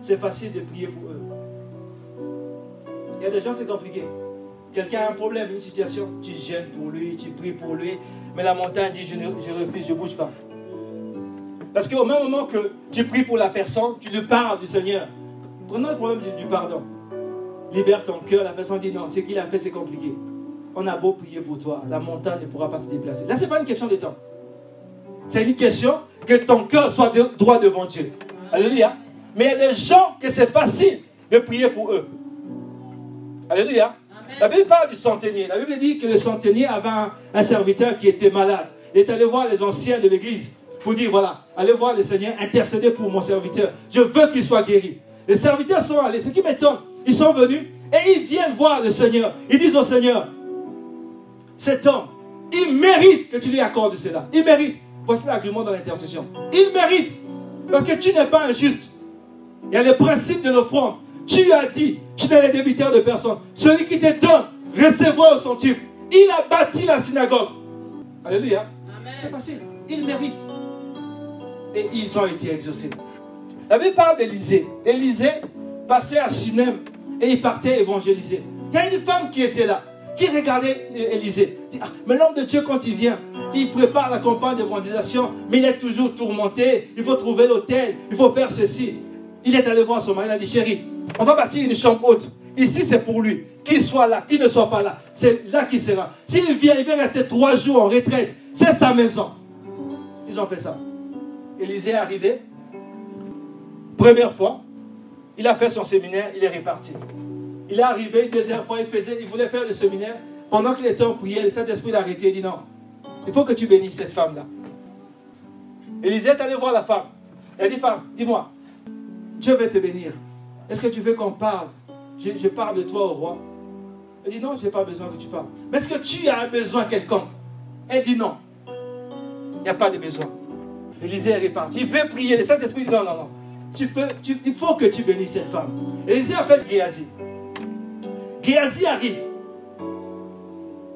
c'est 0.00 0.18
facile 0.18 0.52
de 0.52 0.60
prier 0.60 0.88
pour 0.88 1.10
eux. 1.10 1.20
Il 3.20 3.24
y 3.24 3.26
a 3.26 3.30
des 3.30 3.40
gens, 3.40 3.52
c'est 3.54 3.66
compliqué. 3.66 4.04
Quelqu'un 4.72 5.00
a 5.00 5.10
un 5.10 5.14
problème, 5.14 5.48
une 5.52 5.60
situation, 5.60 6.08
tu 6.22 6.32
gênes 6.32 6.66
pour 6.66 6.90
lui, 6.90 7.16
tu 7.16 7.30
pries 7.30 7.52
pour 7.52 7.74
lui, 7.74 7.92
mais 8.36 8.42
la 8.42 8.54
montagne 8.54 8.92
dit 8.92 9.06
je, 9.06 9.14
je 9.14 9.64
refuse, 9.64 9.86
je 9.86 9.92
ne 9.92 9.98
bouge 9.98 10.16
pas. 10.16 10.30
Parce 11.72 11.88
qu'au 11.88 12.04
même 12.04 12.22
moment 12.24 12.46
que 12.46 12.72
tu 12.90 13.04
pries 13.04 13.22
pour 13.22 13.36
la 13.36 13.48
personne, 13.48 13.94
tu 14.00 14.10
lui 14.10 14.22
parles 14.22 14.58
du 14.58 14.66
Seigneur. 14.66 15.06
Prenons 15.66 15.90
le 15.90 15.96
problème 15.96 16.20
du, 16.20 16.42
du 16.42 16.48
pardon. 16.48 16.82
Libère 17.72 18.02
ton 18.02 18.20
cœur, 18.20 18.44
la 18.44 18.52
personne 18.52 18.78
dit 18.78 18.92
non, 18.92 19.06
ce 19.08 19.20
qu'il 19.20 19.38
a 19.38 19.42
fait, 19.42 19.58
c'est 19.58 19.70
compliqué. 19.70 20.14
On 20.80 20.86
a 20.86 20.96
beau 20.96 21.14
prier 21.14 21.40
pour 21.40 21.58
toi, 21.58 21.82
la 21.90 21.98
montagne 21.98 22.38
ne 22.42 22.46
pourra 22.46 22.70
pas 22.70 22.78
se 22.78 22.88
déplacer. 22.88 23.24
Là, 23.26 23.34
ce 23.36 23.40
n'est 23.40 23.46
pas 23.48 23.58
une 23.58 23.64
question 23.64 23.88
de 23.88 23.96
temps. 23.96 24.14
C'est 25.26 25.42
une 25.42 25.56
question 25.56 25.94
que 26.24 26.34
ton 26.34 26.66
cœur 26.66 26.94
soit 26.94 27.12
droit 27.36 27.58
devant 27.58 27.84
Dieu. 27.84 28.12
Alléluia. 28.52 28.96
Mais 29.34 29.46
il 29.46 29.50
y 29.50 29.54
a 29.54 29.70
des 29.70 29.74
gens 29.74 30.14
que 30.20 30.30
c'est 30.30 30.46
facile 30.46 31.00
de 31.32 31.38
prier 31.40 31.68
pour 31.68 31.90
eux. 31.90 32.06
Alléluia. 33.50 33.96
La 34.38 34.48
Bible 34.48 34.66
parle 34.66 34.88
du 34.88 34.94
centenier. 34.94 35.48
La 35.48 35.58
Bible 35.58 35.80
dit 35.80 35.98
que 35.98 36.06
le 36.06 36.16
centenier 36.16 36.66
avait 36.66 36.88
un, 37.34 37.42
serviteur 37.42 37.98
qui 37.98 38.06
était 38.06 38.30
malade. 38.30 38.68
Il 38.94 39.00
est 39.00 39.10
allé 39.10 39.24
voir 39.24 39.48
les 39.50 39.60
anciens 39.60 39.98
de 39.98 40.08
l'église 40.08 40.52
pour 40.84 40.94
dire 40.94 41.10
voilà, 41.10 41.40
allez 41.56 41.72
voir 41.72 41.96
le 41.96 42.04
Seigneur, 42.04 42.34
intercéder 42.38 42.92
pour 42.92 43.10
mon 43.10 43.20
serviteur. 43.20 43.72
Je 43.90 44.00
veux 44.00 44.32
qu'il 44.32 44.44
soit 44.44 44.62
guéri. 44.62 44.98
Les 45.26 45.34
serviteurs 45.34 45.84
sont 45.84 45.98
allés. 45.98 46.20
Ce 46.20 46.28
qui 46.28 46.40
m'étonne, 46.40 46.78
ils 47.04 47.14
sont 47.14 47.32
venus 47.32 47.62
et 47.92 48.12
ils 48.12 48.22
viennent 48.22 48.54
voir 48.56 48.80
le 48.80 48.90
Seigneur. 48.90 49.34
Ils 49.50 49.58
disent 49.58 49.74
au 49.74 49.82
Seigneur 49.82 50.28
cet 51.58 51.86
homme, 51.86 52.06
il 52.52 52.76
mérite 52.76 53.30
que 53.30 53.36
tu 53.36 53.50
lui 53.50 53.60
accordes 53.60 53.96
cela. 53.96 54.26
Il 54.32 54.44
mérite. 54.44 54.76
Voici 55.04 55.26
l'argument 55.26 55.62
dans 55.62 55.72
l'intercession. 55.72 56.24
Il 56.52 56.72
mérite. 56.72 57.16
Parce 57.70 57.84
que 57.84 57.96
tu 57.96 58.14
n'es 58.14 58.24
pas 58.26 58.46
injuste. 58.46 58.90
Il 59.70 59.74
y 59.74 59.76
a 59.76 59.82
le 59.82 59.94
principe 59.94 60.42
de 60.42 60.50
l'offrande. 60.50 60.94
Tu 61.26 61.52
as 61.52 61.66
dit, 61.66 61.98
tu 62.16 62.28
n'es 62.28 62.46
le 62.46 62.52
débiteur 62.52 62.90
de 62.92 63.00
personne. 63.00 63.38
Celui 63.54 63.84
qui 63.84 63.98
te 63.98 64.06
donne 64.20 64.44
recevra 64.74 65.36
au 65.36 65.40
centuple. 65.40 65.80
Il 66.10 66.28
a 66.30 66.46
bâti 66.48 66.86
la 66.86 67.00
synagogue. 67.02 67.48
Alléluia. 68.24 68.66
C'est 69.20 69.30
facile. 69.30 69.58
Il 69.88 70.06
mérite. 70.06 70.36
Et 71.74 71.86
ils 71.92 72.18
ont 72.18 72.26
été 72.26 72.54
exaucés. 72.54 72.90
La 73.68 73.78
Bible 73.78 73.94
parle 73.94 74.16
d'Élysée. 74.16 74.66
Élysée 74.86 75.32
passait 75.86 76.18
à 76.18 76.30
Sunem 76.30 76.78
et 77.20 77.30
il 77.30 77.40
partait 77.42 77.80
évangéliser. 77.80 78.42
Il 78.72 78.74
y 78.74 78.78
a 78.78 78.92
une 78.92 79.00
femme 79.00 79.30
qui 79.30 79.42
était 79.42 79.66
là, 79.66 79.82
qui 80.18 80.28
regardait 80.28 80.90
Élysée. 81.12 81.58
Ah, 81.80 81.86
mais 82.06 82.16
l'homme 82.16 82.34
de 82.34 82.42
Dieu, 82.42 82.62
quand 82.62 82.84
il 82.86 82.94
vient, 82.94 83.18
il 83.54 83.70
prépare 83.70 84.10
la 84.10 84.18
campagne 84.18 84.56
d'évangélisation, 84.56 85.30
mais 85.50 85.58
il 85.58 85.64
est 85.64 85.78
toujours 85.78 86.14
tourmenté. 86.14 86.90
Il 86.96 87.04
faut 87.04 87.14
trouver 87.14 87.46
l'hôtel, 87.46 87.94
il 88.10 88.16
faut 88.16 88.32
faire 88.32 88.50
ceci. 88.50 88.94
Il 89.44 89.54
est 89.54 89.66
allé 89.66 89.84
voir 89.84 90.02
son 90.02 90.14
mari, 90.14 90.26
il 90.28 90.32
a 90.32 90.38
dit, 90.38 90.46
chérie, 90.46 90.80
on 91.18 91.24
va 91.24 91.34
bâtir 91.34 91.64
une 91.64 91.76
chambre 91.76 92.06
haute. 92.08 92.28
Ici, 92.56 92.84
c'est 92.84 93.04
pour 93.04 93.22
lui. 93.22 93.44
Qu'il 93.64 93.80
soit 93.80 94.08
là, 94.08 94.24
qu'il 94.26 94.40
ne 94.40 94.48
soit 94.48 94.68
pas 94.68 94.82
là, 94.82 94.98
c'est 95.14 95.48
là 95.50 95.64
qu'il 95.66 95.80
sera. 95.80 96.10
S'il 96.26 96.56
vient, 96.56 96.74
il 96.76 96.84
vient 96.84 96.96
rester 96.96 97.26
trois 97.26 97.54
jours 97.54 97.82
en 97.82 97.88
retraite. 97.88 98.34
C'est 98.52 98.72
sa 98.72 98.92
maison. 98.92 99.30
Ils 100.28 100.40
ont 100.40 100.46
fait 100.46 100.56
ça. 100.56 100.76
Élisée 101.60 101.90
est 101.90 101.94
arrivé. 101.94 102.38
Première 103.96 104.32
fois, 104.32 104.62
il 105.36 105.46
a 105.46 105.54
fait 105.54 105.70
son 105.70 105.84
séminaire, 105.84 106.30
il 106.36 106.42
est 106.42 106.48
reparti. 106.48 106.92
Il 107.70 107.78
est 107.78 107.82
arrivé, 107.82 108.28
deuxième 108.28 108.62
fois, 108.62 108.78
il, 108.80 108.86
faisait, 108.86 109.18
il 109.20 109.26
voulait 109.26 109.48
faire 109.48 109.64
le 109.66 109.72
séminaire. 109.72 110.16
Pendant 110.50 110.74
qu'il 110.74 110.86
était 110.86 111.04
en 111.04 111.14
prière, 111.14 111.44
le 111.44 111.50
Saint-Esprit 111.50 111.90
l'a 111.90 112.00
arrêté 112.00 112.28
et 112.28 112.32
dit 112.32 112.42
non, 112.42 112.60
il 113.26 113.32
faut 113.32 113.44
que 113.44 113.52
tu 113.52 113.66
bénisses 113.66 113.96
cette 113.96 114.12
femme-là. 114.12 114.46
Élisée 116.02 116.30
est 116.30 116.40
allé 116.40 116.54
voir 116.54 116.72
la 116.72 116.82
femme. 116.82 117.02
Elle 117.58 117.70
dit, 117.70 117.76
femme, 117.76 118.02
dis-moi, 118.16 118.50
Dieu 119.38 119.54
veut 119.56 119.68
te 119.68 119.78
bénir. 119.78 120.12
Est-ce 120.70 120.80
que 120.80 120.86
tu 120.86 121.00
veux 121.00 121.14
qu'on 121.14 121.32
parle? 121.32 121.68
Je, 122.18 122.48
parle 122.48 122.76
de 122.76 122.82
toi 122.82 123.04
au 123.06 123.14
roi. 123.14 123.38
Elle 124.24 124.32
dit, 124.32 124.40
non, 124.40 124.56
je 124.56 124.64
n'ai 124.64 124.70
pas 124.70 124.84
besoin 124.84 125.08
que 125.08 125.16
tu 125.16 125.26
parles. 125.26 125.46
Mais 125.70 125.78
est-ce 125.78 125.88
que 125.88 125.98
tu 125.98 126.28
as 126.28 126.42
un 126.42 126.48
besoin 126.48 126.84
quelconque? 126.84 127.28
Elle 127.88 128.04
dit, 128.04 128.16
non. 128.16 128.34
Il 128.66 129.62
n'y 129.62 129.68
a 129.68 129.74
pas 129.74 129.90
de 129.90 129.98
besoin. 129.98 130.26
Élisée 131.02 131.30
est 131.30 131.48
reparti. 131.48 131.80
Il 131.80 131.86
veut 131.86 132.08
prier. 132.08 132.36
Le 132.36 132.44
Saint-Esprit 132.44 132.84
dit, 132.84 132.90
non, 132.90 133.04
non, 133.04 133.14
non. 133.14 133.28
Il 134.44 134.54
faut 134.54 134.74
que 134.74 134.86
tu 134.86 135.02
bénisses 135.02 135.32
cette 135.32 135.50
femme. 135.50 135.70
Élisée 136.06 136.34
appelle 136.34 136.64
Géasi. 136.68 137.04
Géasi 138.48 138.86
arrive. 138.86 139.18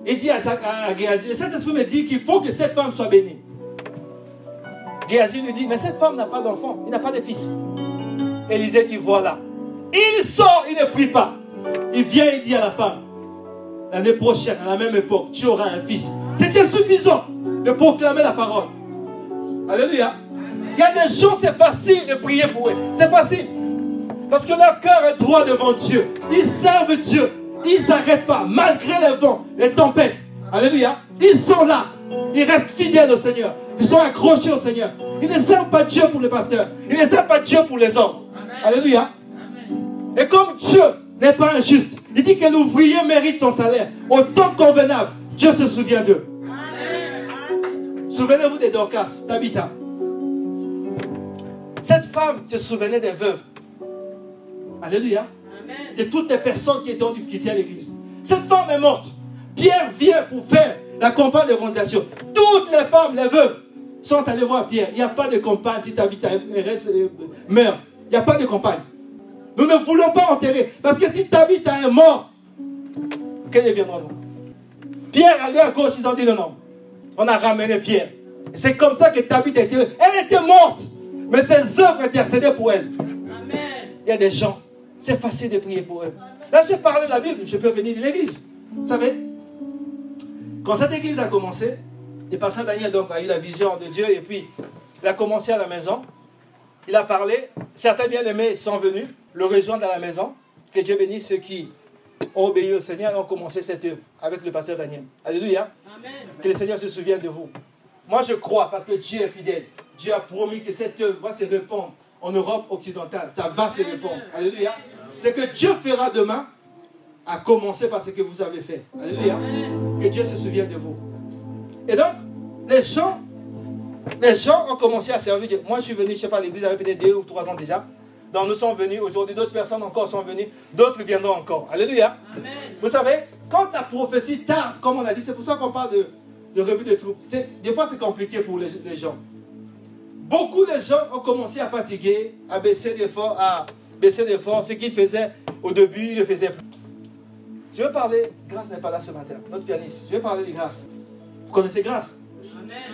Il 0.06 0.16
dit 0.16 0.30
à, 0.30 0.40
Géasi, 0.40 1.28
le 1.28 1.34
Saint-Esprit 1.34 1.72
me 1.74 1.84
dit 1.84 2.06
qu'il 2.06 2.20
faut 2.20 2.40
que 2.40 2.50
cette 2.50 2.72
femme 2.72 2.92
soit 2.96 3.08
bénie. 3.08 3.36
Géasi 5.06 5.42
lui 5.42 5.52
dit, 5.52 5.66
mais 5.66 5.76
cette 5.76 5.98
femme 5.98 6.16
n'a 6.16 6.24
pas 6.24 6.40
d'enfant, 6.40 6.78
il 6.86 6.90
n'a 6.90 6.98
pas 6.98 7.12
de 7.12 7.20
fils. 7.20 7.50
Élisée 8.48 8.84
dit, 8.84 8.96
voilà. 8.96 9.38
Il 9.92 10.24
sort, 10.24 10.64
il 10.70 10.76
ne 10.76 10.90
prie 10.90 11.08
pas. 11.08 11.34
Il 11.94 12.04
vient 12.04 12.24
et 12.24 12.40
dit 12.40 12.54
à 12.54 12.60
la 12.60 12.70
femme, 12.70 13.02
l'année 13.92 14.14
prochaine, 14.14 14.56
à 14.66 14.70
la 14.70 14.78
même 14.78 14.96
époque, 14.96 15.32
tu 15.32 15.44
auras 15.44 15.66
un 15.66 15.82
fils. 15.86 16.10
C'était 16.38 16.66
suffisant 16.66 17.24
de 17.44 17.70
proclamer 17.72 18.22
la 18.22 18.32
parole. 18.32 18.64
Alléluia. 19.68 20.14
Il 20.72 20.78
y 20.78 20.82
a 20.82 20.92
des 20.94 21.14
gens, 21.14 21.36
c'est 21.38 21.54
facile 21.58 22.06
de 22.08 22.14
prier 22.14 22.46
pour 22.46 22.70
eux. 22.70 22.76
C'est 22.94 23.10
facile. 23.10 23.46
Parce 24.30 24.46
que 24.46 24.54
leur 24.54 24.80
cœur 24.80 25.04
est 25.04 25.22
droit 25.22 25.44
devant 25.44 25.74
Dieu. 25.74 26.08
Ils 26.30 26.46
servent 26.46 26.96
Dieu. 26.96 27.30
Ils 27.64 27.80
ne 27.80 27.84
s'arrêtent 27.84 28.26
pas, 28.26 28.44
malgré 28.48 28.94
les 29.00 29.16
vents, 29.16 29.44
les 29.56 29.70
tempêtes. 29.70 30.22
Alléluia. 30.52 30.96
Ils 31.20 31.38
sont 31.38 31.64
là. 31.64 31.86
Ils 32.34 32.44
restent 32.44 32.70
fidèles 32.76 33.10
au 33.10 33.16
Seigneur. 33.16 33.54
Ils 33.78 33.86
sont 33.86 33.98
accrochés 33.98 34.52
au 34.52 34.58
Seigneur. 34.58 34.90
Ils 35.20 35.28
ne 35.28 35.38
servent 35.38 35.70
pas 35.70 35.84
Dieu 35.84 36.02
pour 36.10 36.20
les 36.20 36.28
pasteurs. 36.28 36.68
Ils 36.90 36.98
ne 36.98 37.08
servent 37.08 37.26
pas 37.26 37.40
Dieu 37.40 37.58
pour 37.66 37.78
les 37.78 37.96
hommes. 37.96 38.26
Alléluia. 38.64 39.10
Et 40.16 40.26
comme 40.26 40.56
Dieu 40.58 40.82
n'est 41.20 41.32
pas 41.32 41.54
injuste, 41.54 41.98
il 42.14 42.22
dit 42.22 42.36
que 42.36 42.50
l'ouvrier 42.52 42.96
mérite 43.06 43.40
son 43.40 43.52
salaire 43.52 43.88
au 44.10 44.22
temps 44.22 44.52
convenable. 44.56 45.10
Dieu 45.36 45.52
se 45.52 45.66
souvient 45.66 46.02
d'eux. 46.02 46.26
Souvenez-vous 48.10 48.58
des 48.58 48.70
Dorcas, 48.70 49.10
Tabitha. 49.26 49.70
Cette 51.82 52.04
femme 52.04 52.42
se 52.46 52.58
souvenait 52.58 53.00
des 53.00 53.12
veuves. 53.12 53.40
Alléluia. 54.82 55.26
De 55.96 56.04
toutes 56.04 56.30
les 56.30 56.38
personnes 56.38 56.82
qui 56.84 56.90
étaient 56.90 57.02
en 57.02 57.12
difficulté 57.12 57.50
à 57.50 57.54
l'église. 57.54 57.92
Cette 58.22 58.44
femme 58.44 58.70
est 58.70 58.78
morte. 58.78 59.06
Pierre 59.56 59.90
vient 59.98 60.22
pour 60.22 60.46
faire 60.46 60.76
la 61.00 61.10
campagne 61.10 61.48
d'évangélisation. 61.48 62.04
Toutes 62.34 62.70
les 62.70 62.84
femmes, 62.86 63.16
les 63.16 63.28
veuves, 63.28 63.60
sont 64.02 64.26
allées 64.28 64.44
voir 64.44 64.66
Pierre. 64.68 64.88
Il 64.92 64.96
n'y 64.96 65.02
a 65.02 65.08
pas 65.08 65.28
de 65.28 65.38
compagne 65.38 65.80
si 65.82 65.92
Tabitha 65.92 66.28
meurt. 67.48 67.78
Il 68.06 68.10
n'y 68.10 68.16
a 68.16 68.22
pas 68.22 68.36
de 68.36 68.46
compagne. 68.46 68.80
Nous 69.56 69.66
ne 69.66 69.76
voulons 69.84 70.10
pas 70.10 70.28
enterrer. 70.30 70.72
Parce 70.82 70.98
que 70.98 71.10
si 71.10 71.26
Tabitha 71.26 71.72
est 71.86 71.90
mort, 71.90 72.30
quelle 73.50 73.64
deviendra-nous 73.66 74.08
Pierre 75.12 75.44
allait 75.44 75.60
à 75.60 75.70
gauche, 75.70 75.92
ils 75.98 76.06
ont 76.06 76.14
dit 76.14 76.24
non, 76.24 76.34
non. 76.34 76.54
On 77.18 77.28
a 77.28 77.36
ramené 77.36 77.78
Pierre. 77.78 78.08
C'est 78.54 78.76
comme 78.76 78.96
ça 78.96 79.10
que 79.10 79.20
Tabitha 79.20 79.60
était. 79.60 79.76
Elle 79.76 80.24
était 80.24 80.40
morte. 80.40 80.80
Mais 81.28 81.42
ses 81.42 81.80
œuvres 81.80 82.00
intercédaient 82.02 82.52
pour 82.52 82.72
elle. 82.72 82.90
Amen. 82.98 83.88
Il 84.06 84.10
y 84.10 84.12
a 84.12 84.16
des 84.16 84.30
gens, 84.30 84.58
c'est 85.02 85.20
facile 85.20 85.50
de 85.50 85.58
prier 85.58 85.82
pour 85.82 86.04
eux. 86.04 86.14
Là, 86.52 86.62
j'ai 86.66 86.76
parlé 86.76 87.06
de 87.06 87.10
la 87.10 87.18
Bible, 87.18 87.42
je 87.44 87.56
peux 87.56 87.70
venir 87.70 87.96
de 87.96 88.00
l'église. 88.00 88.44
Vous 88.72 88.86
savez, 88.86 89.14
quand 90.64 90.76
cette 90.76 90.92
église 90.92 91.18
a 91.18 91.24
commencé, 91.24 91.74
le 92.30 92.38
pasteur 92.38 92.64
Daniel 92.64 92.92
donc, 92.92 93.10
a 93.10 93.20
eu 93.20 93.26
la 93.26 93.38
vision 93.38 93.76
de 93.78 93.86
Dieu 93.86 94.08
et 94.08 94.20
puis 94.20 94.46
il 95.02 95.08
a 95.08 95.14
commencé 95.14 95.50
à 95.50 95.58
la 95.58 95.66
maison. 95.66 96.02
Il 96.86 96.94
a 96.94 97.02
parlé, 97.02 97.48
certains 97.74 98.06
bien-aimés 98.06 98.56
sont 98.56 98.78
venus 98.78 99.06
le 99.34 99.44
rejoindre 99.44 99.86
à 99.86 99.88
la 99.88 99.98
maison. 99.98 100.34
Que 100.72 100.80
Dieu 100.80 100.96
bénisse 100.96 101.26
ceux 101.26 101.36
qui 101.36 101.68
ont 102.36 102.46
obéi 102.46 102.72
au 102.72 102.80
Seigneur 102.80 103.12
et 103.12 103.16
ont 103.16 103.24
commencé 103.24 103.60
cette 103.60 103.84
œuvre 103.84 103.98
avec 104.20 104.44
le 104.44 104.52
pasteur 104.52 104.76
Daniel. 104.76 105.02
Alléluia. 105.24 105.68
Que 106.40 106.48
le 106.48 106.54
Seigneur 106.54 106.78
se 106.78 106.88
souvienne 106.88 107.20
de 107.20 107.28
vous. 107.28 107.50
Moi, 108.08 108.22
je 108.22 108.34
crois 108.34 108.70
parce 108.70 108.84
que 108.84 108.92
Dieu 108.92 109.20
est 109.20 109.28
fidèle. 109.28 109.64
Dieu 109.98 110.14
a 110.14 110.20
promis 110.20 110.60
que 110.60 110.70
cette 110.70 111.00
œuvre 111.00 111.18
va 111.20 111.32
se 111.32 111.44
répandre 111.44 111.92
en 112.22 112.32
Europe 112.32 112.66
occidentale. 112.70 113.30
Ça 113.32 113.52
va 113.54 113.68
se 113.68 113.82
répandre. 113.82 114.22
Alléluia. 114.34 114.74
C'est 115.18 115.32
que 115.32 115.54
Dieu 115.54 115.70
fera 115.82 116.10
demain, 116.10 116.46
à 117.26 117.38
commencer 117.38 117.88
par 117.88 118.00
ce 118.00 118.10
que 118.10 118.22
vous 118.22 118.40
avez 118.42 118.60
fait. 118.60 118.84
Alléluia. 119.00 119.38
Que 120.00 120.08
Dieu 120.08 120.24
se 120.24 120.36
souvienne 120.36 120.68
de 120.68 120.76
vous. 120.76 120.96
Et 121.86 121.94
donc, 121.94 122.14
les 122.68 122.82
gens, 122.82 123.20
les 124.20 124.34
gens 124.34 124.66
ont 124.70 124.76
commencé 124.76 125.12
à 125.12 125.18
servir 125.18 125.48
Dieu. 125.48 125.62
Moi, 125.68 125.78
je 125.80 125.84
suis 125.84 125.94
venu, 125.94 126.10
je 126.10 126.14
ne 126.14 126.18
sais 126.18 126.28
pas, 126.28 126.40
l'église 126.40 126.64
avait 126.64 126.76
peut-être 126.76 127.00
deux 127.00 127.14
ou 127.14 127.22
trois 127.22 127.48
ans 127.48 127.54
déjà. 127.54 127.84
Donc 128.32 128.48
nous 128.48 128.54
sommes 128.54 128.76
venus 128.76 129.00
aujourd'hui, 129.00 129.34
d'autres 129.34 129.52
personnes 129.52 129.82
encore 129.82 130.08
sont 130.08 130.22
venues, 130.22 130.48
d'autres 130.72 131.02
viendront 131.02 131.34
encore. 131.34 131.68
Alléluia. 131.70 132.16
Vous 132.80 132.88
savez, 132.88 133.18
quand 133.50 133.70
la 133.72 133.82
prophétie 133.82 134.40
tarde, 134.40 134.80
comme 134.80 134.98
on 134.98 135.04
a 135.04 135.12
dit, 135.12 135.20
c'est 135.22 135.34
pour 135.34 135.44
ça 135.44 135.56
qu'on 135.56 135.70
parle 135.70 135.90
de, 135.90 136.06
de 136.54 136.62
revue 136.62 136.84
de 136.84 136.94
troupes. 136.94 137.18
Des 137.62 137.72
fois, 137.74 137.86
c'est 137.90 137.98
compliqué 137.98 138.40
pour 138.40 138.58
les, 138.58 138.96
gens. 138.96 139.16
Beaucoup 140.32 140.64
de 140.64 140.80
gens 140.80 141.14
ont 141.14 141.20
commencé 141.20 141.60
à 141.60 141.68
fatiguer, 141.68 142.34
à 142.48 142.58
baisser 142.58 142.94
d'efforts, 142.94 143.36
à 143.38 143.66
baisser 144.00 144.24
d'efforts. 144.24 144.64
Ce 144.64 144.72
qu'ils 144.72 144.90
faisaient 144.90 145.30
au 145.62 145.72
début, 145.72 146.12
ils 146.12 146.18
ne 146.20 146.24
faisaient 146.24 146.48
plus. 146.48 146.64
Je 147.74 147.82
veux 147.82 147.92
parler, 147.92 148.32
Grâce 148.48 148.70
n'est 148.70 148.78
pas 148.78 148.90
là 148.90 148.98
ce 148.98 149.10
matin, 149.10 149.34
notre 149.50 149.64
pianiste. 149.64 150.06
Je 150.08 150.16
vais 150.16 150.22
parler 150.22 150.44
de 150.44 150.52
Grâce. 150.52 150.84
Vous 151.46 151.52
connaissez 151.52 151.82
Grâce? 151.82 152.16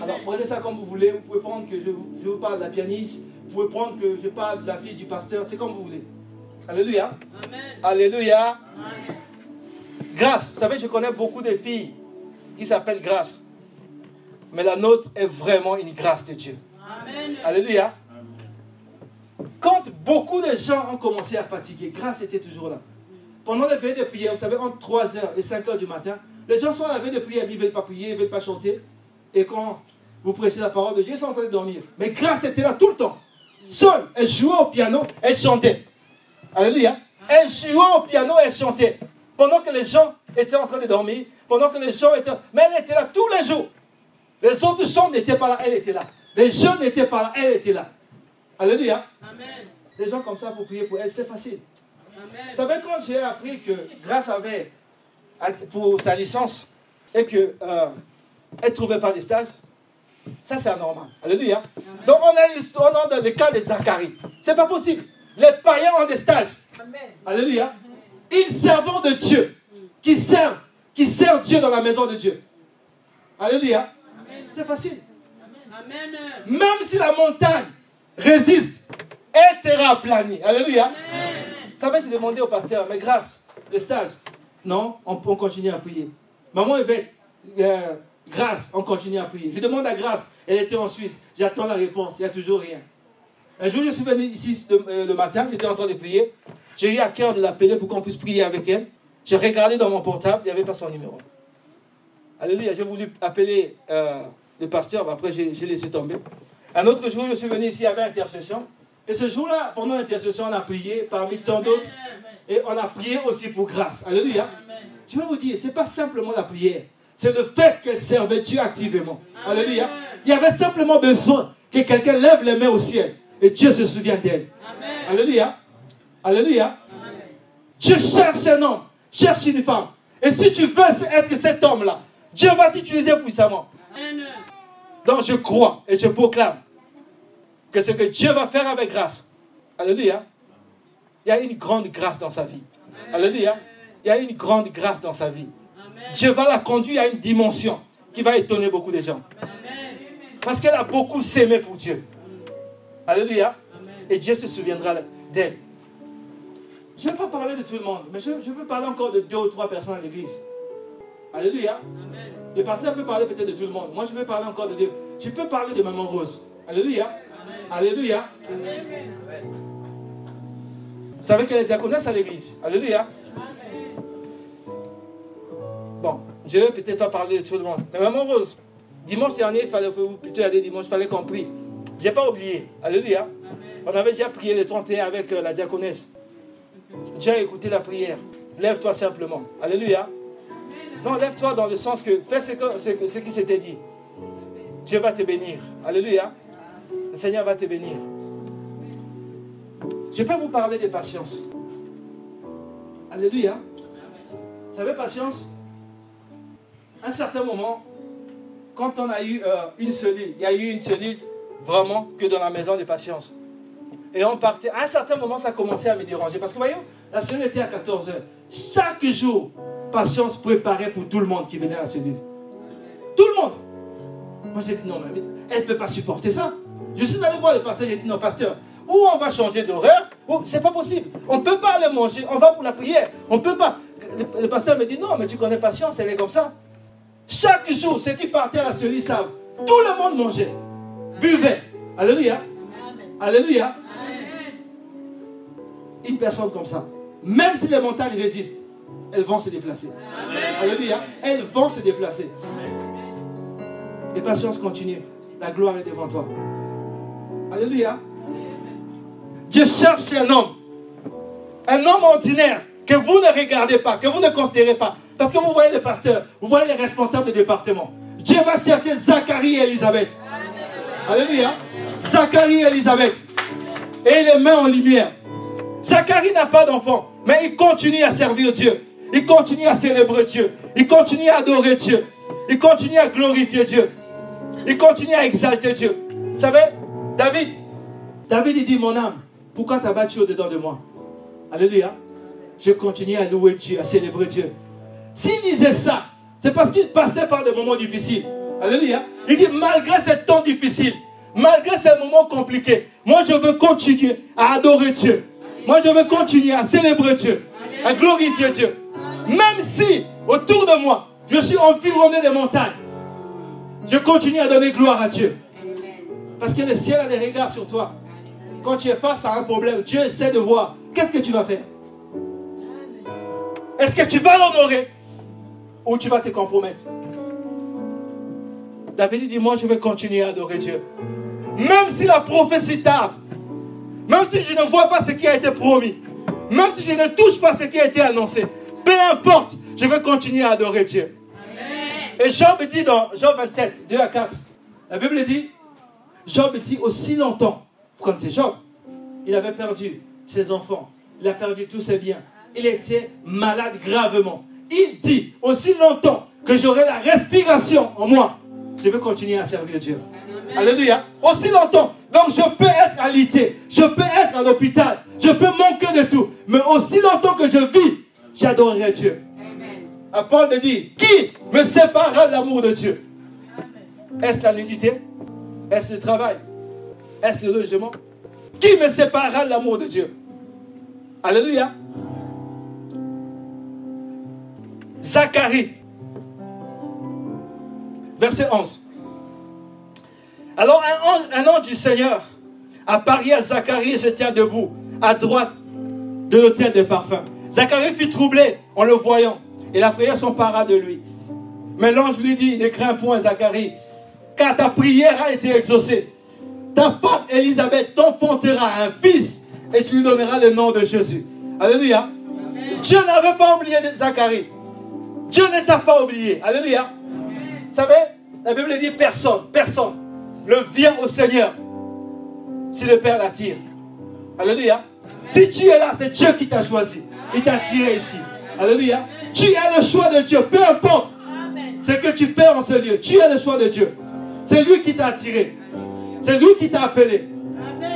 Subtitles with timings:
[0.02, 1.12] Alors prenez ça comme vous voulez.
[1.12, 4.18] Vous pouvez prendre que je, je vous parle de la pianiste vous pouvez prendre que
[4.22, 6.02] je parle de la fille du pasteur, c'est comme vous voulez.
[6.66, 7.12] Alléluia.
[7.82, 8.58] Alléluia.
[10.14, 10.52] Grâce.
[10.54, 11.94] Vous savez, je connais beaucoup de filles
[12.58, 13.40] qui s'appellent grâce.
[14.52, 16.56] Mais la nôtre est vraiment une grâce de Dieu.
[17.44, 17.94] Alléluia.
[19.60, 22.80] Quand beaucoup de gens ont commencé à fatiguer, grâce était toujours là.
[23.44, 26.72] Pendant les veilles de prière, vous savez, entre 3h et 5h du matin, les gens
[26.72, 28.40] sont à la veille de prière, ils ne veulent pas prier, ils ne veulent pas
[28.40, 28.80] chanter.
[29.34, 29.82] Et quand
[30.24, 31.82] vous prêchez la parole de Dieu, ils sont en train de dormir.
[31.98, 33.18] Mais grâce était là tout le temps.
[33.68, 35.84] Seule, elle jouait au piano, elle chantait.
[36.54, 36.96] Alléluia.
[37.28, 38.98] Elle jouait au piano, elle chantait.
[39.36, 42.30] Pendant que les gens étaient en train de dormir, pendant que les gens étaient...
[42.52, 43.68] Mais elle était là tous les jours.
[44.42, 46.04] Les autres chants n'étaient pas là, elle était là.
[46.38, 47.90] Les jeunes n'étaient pas là, elle était là.
[48.60, 49.04] Alléluia.
[49.20, 49.66] Amen.
[49.98, 51.58] Des gens comme ça pour prier pour elle, c'est facile.
[52.16, 52.46] Amen.
[52.50, 53.72] Vous savez, quand j'ai appris que
[54.04, 54.70] grâce avait
[55.72, 56.68] pour sa licence
[57.12, 57.88] et qu'elle euh,
[58.62, 59.48] ne trouvait pas de stage,
[60.44, 61.06] ça, c'est anormal.
[61.24, 61.60] Alléluia.
[62.06, 64.14] Donc, on a l'histoire dans le cas de Zacharie.
[64.40, 65.02] C'est pas possible.
[65.36, 66.54] Les païens ont des stages.
[67.26, 67.72] Alléluia.
[68.30, 69.56] Ils servent de Dieu.
[70.00, 70.60] Qui servent,
[70.94, 72.40] qui servent Dieu dans la maison de Dieu.
[73.40, 73.92] Alléluia.
[74.50, 74.98] C'est facile.
[76.46, 77.66] Même si la montagne
[78.16, 78.84] résiste,
[79.32, 80.42] elle sera aplanie.
[80.42, 80.92] Alléluia.
[81.76, 83.40] Ça va être demandé au pasteur, mais grâce,
[83.72, 84.10] le stage.
[84.64, 86.10] Non, on peut continuer à prier.
[86.52, 87.14] Maman évêque,
[87.58, 87.94] euh,
[88.30, 89.52] Grâce, on continue à prier.
[89.54, 91.20] Je demande à Grâce, elle était en Suisse.
[91.38, 92.80] J'attends la réponse, il n'y a toujours rien.
[93.60, 96.32] Un jour, je suis venu ici le, euh, matin, j'étais en train de prier.
[96.76, 98.86] J'ai eu à cœur de l'appeler pour qu'on puisse prier avec elle.
[99.24, 101.18] J'ai regardé dans mon portable, il n'y avait pas son numéro.
[102.40, 104.22] Alléluia, j'ai voulu appeler euh,
[104.60, 106.16] le pasteur, mais après j'ai laissé tomber.
[106.74, 108.64] Un autre jour, je suis venu ici, il y avait intercession.
[109.06, 111.88] Et ce jour-là, pendant l'intercession, on a prié parmi tant d'autres.
[112.48, 114.04] Et on a prié aussi pour grâce.
[114.06, 114.48] Alléluia.
[115.06, 116.82] Je vais vous dire, ce n'est pas simplement la prière.
[117.16, 119.20] C'est le fait qu'elle servait Dieu activement.
[119.46, 119.88] Alléluia.
[120.24, 123.16] Il y avait simplement besoin que quelqu'un lève les mains au ciel.
[123.40, 124.48] Et Dieu se souvient d'elle.
[125.08, 125.56] Alléluia.
[126.22, 126.76] Alléluia.
[127.78, 128.80] Dieu cherche un homme,
[129.10, 129.86] cherche une femme.
[130.22, 132.00] Et si tu veux être cet homme-là,
[132.34, 133.68] Dieu va t'utiliser puissamment.
[135.08, 136.60] Donc je crois et je proclame
[137.72, 139.26] que ce que Dieu va faire avec grâce.
[139.78, 140.22] Alléluia.
[141.24, 142.62] Il y a une grande grâce dans sa vie.
[143.14, 143.56] Alléluia.
[144.04, 145.48] Il y a une grande grâce dans sa vie.
[146.14, 147.80] Dieu va la conduire à une dimension
[148.12, 149.22] qui va étonner beaucoup de gens.
[150.42, 152.04] Parce qu'elle a beaucoup s'aimé pour Dieu.
[153.06, 153.56] Alléluia.
[154.10, 154.94] Et Dieu se souviendra
[155.32, 155.56] d'elle.
[156.98, 159.10] Je ne vais pas parler de tout le monde, mais je, je peux parler encore
[159.10, 160.32] de deux ou trois personnes à l'église.
[161.32, 161.80] Alléluia.
[162.56, 163.90] Le pasteur peut parler peut-être de tout le monde.
[163.94, 164.90] Moi, je vais parler encore de Dieu.
[165.20, 166.42] Je peux parler de Maman Rose.
[166.66, 167.10] Alléluia.
[167.70, 168.28] Alléluia.
[171.18, 172.56] Vous savez qu'elle est diaconesse à l'église.
[172.62, 173.06] Alléluia.
[176.02, 177.80] Bon, je vais peut-être pas parler de tout le monde.
[177.92, 178.56] Mais Maman Rose,
[179.06, 181.46] dimanche dernier, il fallait, plutôt aller dimanche, il fallait qu'on prie.
[181.98, 182.68] Je n'ai pas oublié.
[182.82, 183.26] Alléluia.
[183.86, 186.08] On avait déjà prié le 31 avec euh, la diaconesse.
[187.18, 188.18] Dieu a écouté la prière.
[188.58, 189.42] Lève-toi simplement.
[189.60, 190.08] Alléluia.
[191.04, 192.78] Non, lève-toi dans le sens que fais ce, que,
[193.08, 193.78] ce, qui s'était dit.
[194.84, 195.58] Dieu va te bénir.
[195.84, 196.32] Alléluia.
[197.12, 197.96] Le Seigneur va te bénir.
[200.12, 201.40] Je peux vous parler de patience.
[203.10, 203.56] Alléluia.
[204.70, 205.48] Vous savez, patience,
[207.02, 207.84] un certain moment,
[208.74, 211.18] quand on a eu euh, une cellule, il y a eu une cellule
[211.64, 213.34] vraiment que dans la maison de patience.
[214.14, 214.70] Et on partait.
[214.70, 216.38] À un certain moment, ça commençait à me déranger.
[216.38, 216.82] Parce que voyons,
[217.12, 218.22] la cellule était à 14 heures.
[218.50, 219.50] Chaque jour,
[219.90, 222.16] patience préparait pour tout le monde qui venait à la cellule.
[223.16, 223.52] Tout le monde.
[224.52, 225.20] Moi, j'ai dit non, mais
[225.50, 226.52] elle ne peut pas supporter ça.
[226.96, 228.56] Je suis allé voir le pasteur, j'ai dit non, pasteur,
[228.88, 231.10] ou on va changer d'horaire, ou c'est pas possible.
[231.28, 233.10] On ne peut pas aller manger, on va pour la prière.
[233.28, 233.76] On ne peut pas.
[234.40, 236.52] Le, pasteur me dit non, mais tu connais patience, elle est comme ça.
[237.26, 239.28] Chaque jour, ceux qui partaient à la cellule savent,
[239.66, 240.48] tout le monde mangeait,
[241.20, 241.62] buvait.
[241.96, 242.38] Alléluia.
[243.20, 243.74] Alléluia.
[246.08, 246.86] Une personne comme ça,
[247.22, 248.57] même si les montagnes résistent,
[249.12, 249.88] elles vont se déplacer.
[250.60, 251.00] Alléluia.
[251.22, 252.30] Elles vont se déplacer.
[254.14, 255.02] Et patience continue.
[255.40, 256.26] La gloire est devant toi.
[257.52, 257.98] Alléluia.
[259.50, 260.56] Dieu cherche un homme.
[261.66, 264.96] Un homme ordinaire que vous ne regardez pas, que vous ne considérez pas.
[265.16, 267.92] Parce que vous voyez les pasteurs, vous voyez les responsables de département.
[268.18, 270.16] Dieu va chercher Zacharie et Elisabeth.
[271.08, 271.54] Alléluia.
[272.02, 273.14] Zacharie et Elisabeth.
[274.06, 275.12] Et il les met en lumière.
[275.82, 278.87] Zacharie n'a pas d'enfant, mais il continue à servir Dieu.
[279.12, 280.52] Il continue à célébrer Dieu.
[280.76, 282.06] Il continue à adorer Dieu.
[282.48, 283.90] Il continue à glorifier Dieu.
[284.66, 285.96] Il continue à exalter Dieu.
[286.34, 286.60] Vous savez,
[287.16, 287.48] David,
[288.28, 289.14] David il dit, mon âme,
[289.54, 290.78] pourquoi t'as battu au-dedans de moi?
[291.50, 291.94] Alléluia.
[292.58, 294.52] Je continue à louer Dieu, à célébrer Dieu.
[295.14, 296.04] S'il disait ça,
[296.38, 298.24] c'est parce qu'il passait par des moments difficiles.
[298.60, 299.02] Alléluia.
[299.28, 300.94] Il dit, malgré ces temps difficiles,
[301.34, 305.24] malgré ces moments compliqués, moi je veux continuer à adorer Dieu.
[305.66, 307.44] Moi je veux continuer à célébrer Dieu,
[307.84, 308.74] à glorifier Dieu.
[309.28, 312.72] Même si autour de moi, je suis environné de montagnes,
[313.86, 315.36] je continue à donner gloire à Dieu.
[316.40, 317.92] Parce que le ciel a des regards sur toi.
[318.62, 321.44] Quand tu es face à un problème, Dieu essaie de voir qu'est-ce que tu vas
[321.44, 321.62] faire?
[323.78, 324.88] Est-ce que tu vas l'honorer
[325.86, 326.82] ou tu vas te compromettre?
[328.96, 330.82] David dit, moi je vais continuer à adorer Dieu.
[331.56, 333.12] Même si la prophétie tarde,
[334.08, 335.96] même si je ne vois pas ce qui a été promis,
[336.50, 338.46] même si je ne touche pas ce qui a été annoncé,
[338.88, 341.14] peu importe, je vais continuer à adorer Dieu.
[342.24, 344.34] Et Job dit dans Job 27, 2 à 4,
[344.90, 345.50] la Bible dit,
[346.26, 347.66] Job dit aussi longtemps,
[347.98, 348.54] vous connaissez Job,
[349.26, 352.16] il avait perdu ses enfants, il a perdu tous ses biens,
[352.56, 354.44] il était malade gravement.
[354.70, 358.38] Il dit, aussi longtemps que j'aurai la respiration en moi,
[358.82, 360.00] je vais continuer à servir Dieu.
[360.56, 361.04] Alléluia.
[361.22, 361.94] Aussi longtemps.
[362.10, 366.30] Donc je peux être alité, je peux être à l'hôpital, je peux manquer de tout.
[366.46, 368.07] Mais aussi longtemps que je vis,
[368.38, 369.22] j'adorerai Dieu.
[369.38, 370.26] Amen.
[370.30, 373.04] Paul dit, qui me séparera de l'amour de Dieu?
[374.22, 375.00] Est-ce la nudité?
[375.70, 376.36] Est-ce le travail?
[377.22, 377.90] Est-ce le logement?
[378.58, 380.14] Qui me séparera de l'amour de Dieu?
[381.22, 381.72] Alléluia.
[385.02, 385.70] Zacharie,
[388.18, 388.80] verset 11.
[390.56, 390.82] Alors
[391.32, 392.22] un ange, du Seigneur
[392.86, 394.70] apparut à Zacharie et se tient debout,
[395.00, 395.52] à droite
[396.28, 397.24] de l'autel des parfums.
[397.50, 399.38] Zacharie fut troublé en le voyant,
[399.74, 401.00] et la frayeur s'empara de lui.
[401.78, 403.72] Mais l'ange lui dit, ne crains point Zacharie,
[404.36, 406.12] car ta prière a été exaucée.
[406.74, 409.40] Ta femme Élisabeth t'enfantera un fils,
[409.74, 411.24] et tu lui donneras le nom de Jésus.
[411.60, 412.08] Alléluia.
[412.82, 414.46] Dieu n'avait pas oublié Zacharie.
[415.28, 416.40] Dieu ne t'a pas oublié.
[416.42, 416.90] Alléluia.
[417.70, 417.94] Vous savez,
[418.44, 419.94] la Bible dit personne, personne
[420.46, 421.54] ne vient au Seigneur
[422.72, 423.56] si le Père l'attire.
[424.38, 424.82] Alléluia.
[425.26, 427.02] Si tu es là, c'est Dieu qui t'a choisi.
[427.34, 428.16] Il t'a tiré ici.
[428.58, 429.06] Alléluia.
[429.32, 430.40] Tu as le choix de Dieu.
[430.50, 431.12] Peu importe
[431.80, 432.98] ce que tu fais en ce lieu.
[433.00, 433.94] Tu as le choix de Dieu.
[434.44, 435.56] C'est lui qui t'a attiré.
[436.20, 437.28] C'est lui qui t'a appelé.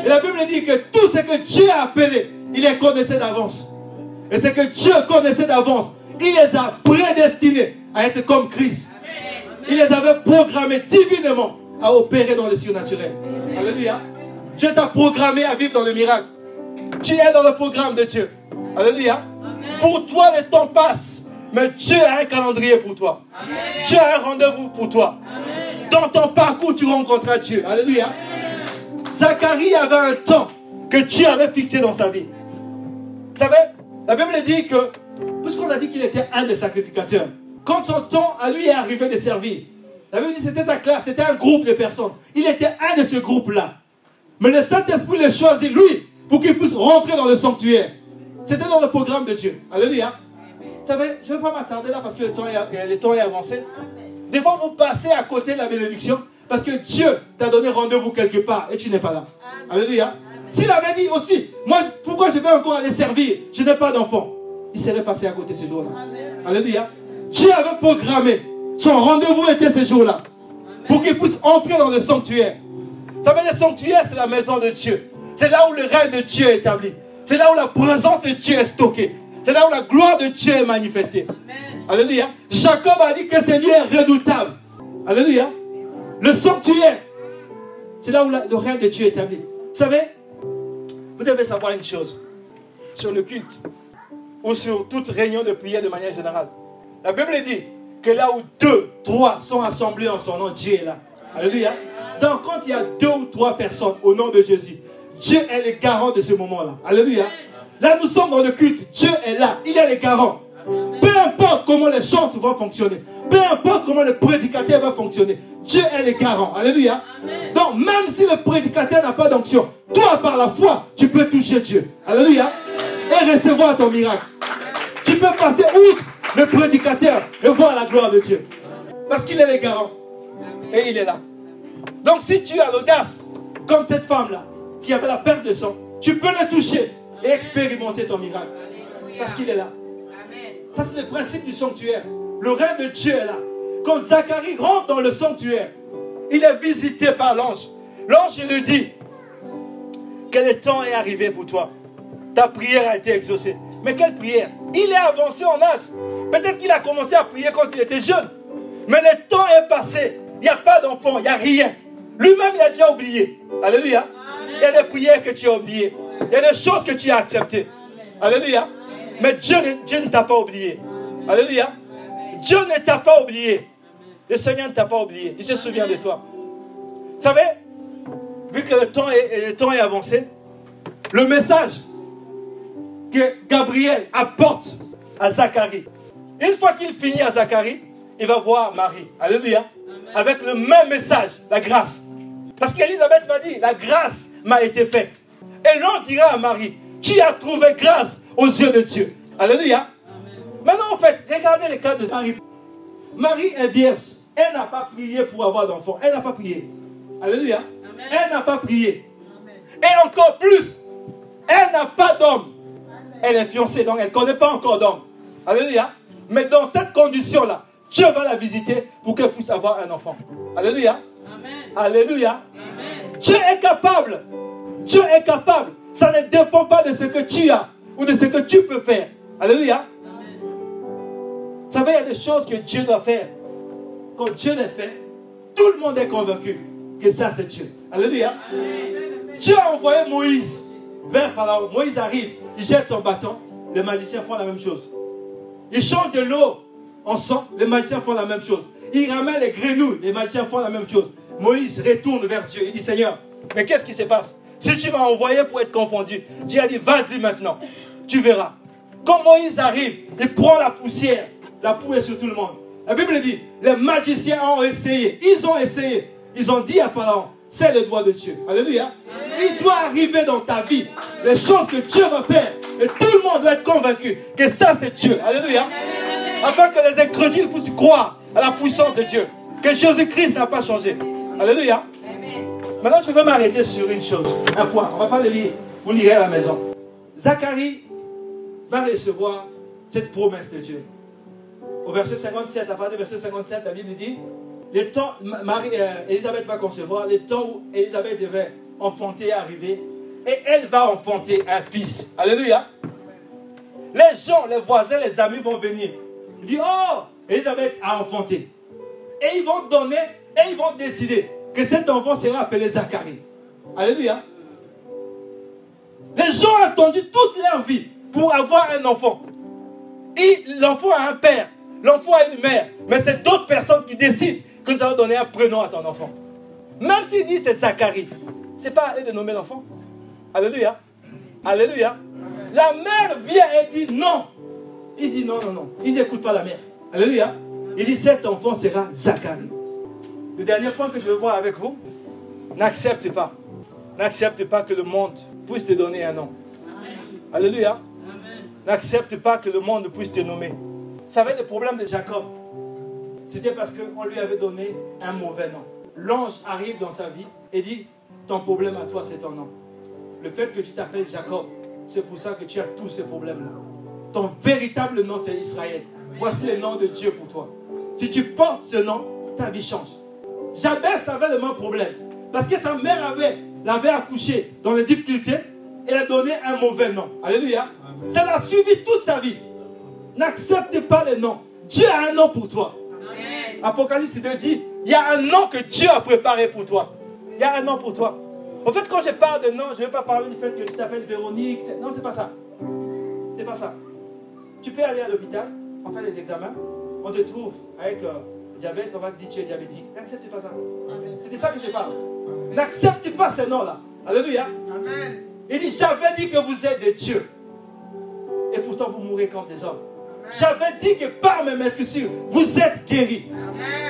[0.04, 3.68] Et la Bible dit que tout ce que Dieu a appelé, il les connaissait d'avance.
[4.30, 8.90] Et ce que Dieu connaissait d'avance, il les a prédestinés à être comme Christ.
[9.68, 13.12] Il les avait programmés divinement à opérer dans le surnaturel.
[13.58, 14.00] Alléluia.
[14.56, 16.26] Dieu t'a programmé à vivre dans le miracle.
[17.02, 18.30] Tu es dans le programme de Dieu.
[18.76, 19.22] Alléluia.
[19.80, 21.26] Pour toi, le temps passe.
[21.52, 23.22] Mais Dieu a un calendrier pour toi.
[23.86, 25.18] Dieu a un rendez-vous pour toi.
[25.90, 27.64] Dans ton parcours, tu rencontreras Dieu.
[27.68, 28.10] Alléluia.
[29.14, 30.48] Zacharie avait un temps
[30.88, 32.24] que Dieu avait fixé dans sa vie.
[32.24, 33.56] Vous savez,
[34.08, 34.90] la Bible dit que,
[35.42, 37.28] puisqu'on a dit qu'il était un des sacrificateurs,
[37.64, 39.58] quand son temps à lui est arrivé de servir,
[40.12, 42.12] la Bible dit que c'était sa classe, c'était un groupe de personnes.
[42.34, 43.74] Il était un de ce groupe-là.
[44.40, 47.90] Mais le Saint-Esprit l'a choisi, lui, pour qu'il puisse rentrer dans le sanctuaire.
[48.44, 49.60] C'était dans le programme de Dieu.
[49.70, 50.12] Alléluia.
[50.60, 53.14] Vous savez, je ne vais pas m'attarder là parce que le temps, est, le temps
[53.14, 53.62] est avancé.
[54.30, 56.18] Des fois, vous passez à côté de la bénédiction
[56.48, 57.06] parce que Dieu
[57.38, 59.24] t'a donné rendez-vous quelque part et tu n'es pas là.
[59.70, 60.14] Alléluia.
[60.50, 63.36] S'il avait dit aussi, moi, pourquoi je vais encore aller servir?
[63.52, 64.28] Je n'ai pas d'enfant.
[64.74, 65.90] Il serait passé à côté ce jour-là.
[66.46, 66.88] Alléluia.
[67.30, 68.40] Dieu avait programmé.
[68.76, 70.22] Son rendez-vous était ce jour-là.
[70.88, 72.56] Pour qu'il puisse entrer dans le sanctuaire.
[73.14, 75.10] Vous savez, le sanctuaire, c'est la maison de Dieu.
[75.36, 76.92] C'est là où le règne de Dieu est établi.
[77.24, 79.14] C'est là où la présence de Dieu est stockée.
[79.42, 81.26] C'est là où la gloire de Dieu est manifestée.
[81.88, 82.28] Alléluia.
[82.50, 84.52] Jacob a dit que ce lieu est redoutable.
[85.06, 85.48] Alléluia.
[86.20, 86.98] Le sanctuaire,
[88.00, 89.36] c'est là où le règne de Dieu est établi.
[89.36, 90.00] Vous savez,
[90.42, 92.20] vous devez savoir une chose
[92.94, 93.60] sur le culte
[94.44, 96.48] ou sur toute réunion de prière de manière générale.
[97.04, 97.62] La Bible dit
[98.02, 100.98] que là où deux, trois sont assemblés en son nom, Dieu est là.
[101.34, 101.72] Alléluia.
[102.20, 104.78] Donc quand il y a deux ou trois personnes au nom de Jésus,
[105.22, 106.74] Dieu est le garant de ce moment-là.
[106.84, 107.24] Alléluia.
[107.80, 108.90] Là, nous sommes dans le culte.
[108.92, 109.58] Dieu est là.
[109.64, 110.40] Il est le garant.
[110.66, 113.02] Peu importe comment les chants vont fonctionner.
[113.30, 115.38] Peu importe comment le prédicateur va fonctionner.
[115.62, 116.54] Dieu est le garant.
[116.54, 117.00] Alléluia.
[117.54, 121.60] Donc, même si le prédicateur n'a pas d'onction, toi, par la foi, tu peux toucher
[121.60, 121.88] Dieu.
[122.04, 122.52] Alléluia.
[123.10, 124.26] Et recevoir ton miracle.
[125.04, 126.02] Tu peux passer outre
[126.36, 128.44] le prédicateur et voir la gloire de Dieu.
[129.08, 129.90] Parce qu'il est le garant.
[130.72, 131.18] Et il est là.
[132.02, 133.20] Donc, si tu as l'audace,
[133.68, 134.44] comme cette femme-là,
[134.82, 136.90] qui avait la perte de sang, tu peux le toucher
[137.22, 138.48] et expérimenter ton miracle.
[139.18, 139.70] Parce qu'il est là.
[140.72, 142.02] Ça, c'est le principe du sanctuaire.
[142.40, 143.36] Le règne de Dieu est là.
[143.84, 145.68] Quand Zacharie rentre dans le sanctuaire,
[146.30, 147.68] il est visité par l'ange.
[148.08, 148.88] L'ange lui dit
[150.30, 151.70] que le temps est arrivé pour toi?
[152.34, 153.56] Ta prière a été exaucée.
[153.84, 154.48] Mais quelle prière?
[154.74, 155.80] Il est avancé en âge.
[156.32, 158.28] Peut-être qu'il a commencé à prier quand il était jeune.
[158.88, 160.18] Mais le temps est passé.
[160.40, 161.72] Il n'y a pas d'enfant, il n'y a rien.
[162.18, 163.40] Lui-même, il a déjà oublié.
[163.62, 164.06] Alléluia.
[164.62, 165.92] Il y a des prières que tu as oubliées.
[166.20, 167.66] Il y a des choses que tu as acceptées.
[168.20, 168.68] Alléluia.
[169.20, 169.56] Mais Dieu,
[169.88, 170.78] Dieu ne t'a pas oublié.
[171.28, 171.72] Alléluia.
[172.44, 173.68] Dieu ne t'a pas oublié.
[174.30, 175.34] Le Seigneur ne t'a pas oublié.
[175.36, 176.24] Il se souvient de toi.
[176.32, 177.40] Vous savez,
[178.52, 180.28] vu que le temps est, le temps est avancé,
[181.10, 181.80] le message
[183.12, 184.76] que Gabriel apporte
[185.18, 185.86] à Zacharie,
[186.40, 187.80] une fois qu'il finit à Zacharie,
[188.20, 189.08] il va voir Marie.
[189.18, 189.64] Alléluia.
[190.14, 192.00] Avec le même message, la grâce.
[192.60, 195.20] Parce qu'Élisabeth va dire, la grâce m'a été faite.
[195.64, 199.14] Et l'on dira à Marie, tu as trouvé grâce aux yeux de Dieu.
[199.38, 199.86] Alléluia.
[200.64, 202.36] Maintenant, en fait, regardez le cas de Marie.
[203.16, 204.00] Marie est vierge.
[204.34, 205.98] Elle n'a pas prié pour avoir d'enfants.
[206.02, 206.68] Elle n'a pas prié.
[207.20, 207.60] Alléluia.
[208.10, 209.04] Elle n'a pas prié.
[209.82, 210.78] Et encore plus,
[211.48, 212.52] elle n'a pas d'homme.
[213.22, 215.00] Elle est fiancée, donc elle ne connaît pas encore d'homme.
[215.46, 215.90] Alléluia.
[216.28, 220.16] Mais dans cette condition-là, Dieu va la visiter pour qu'elle puisse avoir un enfant.
[220.56, 220.98] Alléluia.
[221.76, 222.40] Alléluia.
[223.22, 224.20] Dieu est capable.
[224.84, 225.72] Dieu est capable.
[225.94, 228.80] Ça ne dépend pas de ce que tu as ou de ce que tu peux
[228.80, 229.08] faire.
[229.40, 229.84] Alléluia.
[230.42, 233.28] Vous savez, il y a des choses que Dieu doit faire.
[234.16, 235.00] Quand Dieu les fait,
[235.54, 236.58] tout le monde est convaincu
[237.00, 237.70] que ça c'est Dieu.
[237.90, 238.34] Alléluia.
[239.38, 240.62] Dieu a envoyé Moïse
[241.08, 241.70] vers Pharaon.
[241.72, 243.36] Moïse arrive, il jette son bâton.
[243.74, 244.90] Les magiciens font la même chose.
[245.72, 246.58] Il change de l'eau
[247.04, 247.48] en sang.
[247.58, 248.66] Les magiciens font la même chose.
[248.92, 249.98] Il ramène les grenouilles.
[250.02, 251.10] Les magiciens font la même chose.
[251.42, 252.62] Moïse retourne vers Dieu.
[252.64, 253.18] Il dit Seigneur,
[253.54, 254.36] mais qu'est-ce qui se passe?
[254.60, 257.58] Si tu m'as envoyé pour être confondu, Dieu a dit Vas-y maintenant.
[258.06, 258.52] tu verras.
[259.04, 261.26] Quand Moïse arrive, il prend la poussière.
[261.62, 262.56] La poux est sur tout le monde.
[262.86, 265.18] La Bible dit, les magiciens ont essayé.
[265.22, 266.08] Ils ont essayé.
[266.36, 268.36] Ils ont dit à Pharaon, c'est le doigt de Dieu.
[268.48, 268.92] Alléluia.
[269.38, 270.86] Il doit arriver dans ta vie
[271.24, 272.52] les choses que Dieu va faire.
[272.80, 275.18] Et tout le monde doit être convaincu que ça c'est Dieu.
[275.24, 275.66] Alléluia.
[276.44, 279.26] Afin que les incrédules puissent croire à la puissance de Dieu.
[279.62, 280.96] Que Jésus-Christ n'a pas changé.
[281.38, 281.82] Alléluia.
[282.82, 284.90] Maintenant, je veux m'arrêter sur une chose, un point.
[284.92, 285.52] On ne va pas le lire.
[285.84, 286.74] Vous lirez à la maison.
[287.18, 287.84] Zacharie
[288.68, 289.46] va recevoir
[289.88, 290.84] cette promesse de Dieu.
[291.84, 294.18] Au verset 57, à partir du verset 57, la Bible dit
[294.72, 299.82] les temps, Marie, euh, Elisabeth va concevoir, les temps où Elisabeth devait enfanter arriver,
[300.26, 302.10] et elle va enfanter un fils.
[302.16, 302.66] Alléluia.
[303.94, 305.90] Les gens, les voisins, les amis vont venir.
[306.40, 308.48] Ils disent, oh, Elisabeth a enfanté.
[309.20, 309.98] Et ils vont donner,
[310.36, 313.18] et ils vont décider que cet enfant sera appelé Zacharie.
[313.76, 314.22] Alléluia.
[316.16, 319.22] Les gens ont attendu toute leur vie pour avoir un enfant.
[320.60, 321.48] L'enfant a un père,
[321.82, 325.24] l'enfant a une mère, mais c'est d'autres personnes qui décident que nous allons donner un
[325.24, 326.10] prénom à ton enfant.
[326.80, 328.08] Même s'il dit c'est Zacharie,
[328.58, 329.64] c'est pas à eux de nommer l'enfant.
[330.34, 330.78] Alléluia.
[331.44, 331.96] Alléluia.
[332.52, 334.26] La mère vient et dit non.
[334.98, 335.70] Il dit non, non, non.
[335.84, 336.58] Ils n'écoutent pas la mère.
[336.92, 337.34] Alléluia.
[337.78, 339.48] Il dit cet enfant sera Zacharie.
[340.42, 341.76] Le dernier point que je veux voir avec vous,
[342.56, 343.32] n'accepte pas.
[343.96, 345.12] N'accepte pas que le monde
[345.46, 346.30] puisse te donner un nom.
[347.32, 347.78] Alléluia.
[348.66, 350.48] N'accepte pas que le monde puisse te nommer.
[350.48, 352.24] Vous savez le problème de Jacob
[353.28, 355.62] C'était parce qu'on lui avait donné un mauvais nom.
[355.94, 357.86] L'ange arrive dans sa vie et dit,
[358.26, 359.46] ton problème à toi, c'est ton nom.
[360.24, 361.46] Le fait que tu t'appelles Jacob,
[361.86, 363.52] c'est pour ça que tu as tous ces problèmes-là.
[364.12, 365.84] Ton véritable nom, c'est Israël.
[366.18, 367.48] Voici le nom de Dieu pour toi.
[367.94, 370.01] Si tu portes ce nom, ta vie change.
[370.54, 371.92] Jabez avait le même problème.
[372.32, 375.38] Parce que sa mère avait, l'avait accouché dans les difficultés
[375.86, 377.08] et a donné un mauvais nom.
[377.22, 377.66] Alléluia.
[378.08, 379.36] Ça l'a suivi toute sa vie.
[380.16, 381.38] N'accepte pas le nom.
[381.68, 382.74] Dieu a un nom pour toi.
[383.62, 386.92] Apocalypse 2 dit, il y a un nom que Dieu a préparé pour toi.
[387.34, 388.18] Il y a un nom pour toi.
[388.64, 390.68] En fait, quand je parle de nom, je ne vais pas parler du fait que
[390.68, 391.60] tu t'appelles Véronique.
[391.80, 392.30] Non, c'est pas ça.
[393.36, 393.74] C'est pas ça.
[394.62, 395.48] Tu peux aller à l'hôpital,
[395.84, 396.54] on fait les examens,
[397.04, 398.12] on te trouve avec euh,
[398.62, 399.86] diabète, on va te dire tu es diabétique.
[399.94, 400.52] N'accepte pas ça.
[401.20, 401.94] C'est de ça que je parle.
[402.52, 403.80] N'accepte pas ce nom-là.
[404.06, 404.46] Alléluia.
[404.70, 405.22] Amen.
[405.50, 407.28] Il dit, j'avais dit que vous êtes des dieux.
[408.54, 409.80] Et pourtant, vous mourrez comme des hommes.
[410.38, 411.98] J'avais dit que par mes maîtresses,
[412.28, 413.24] vous êtes guéris.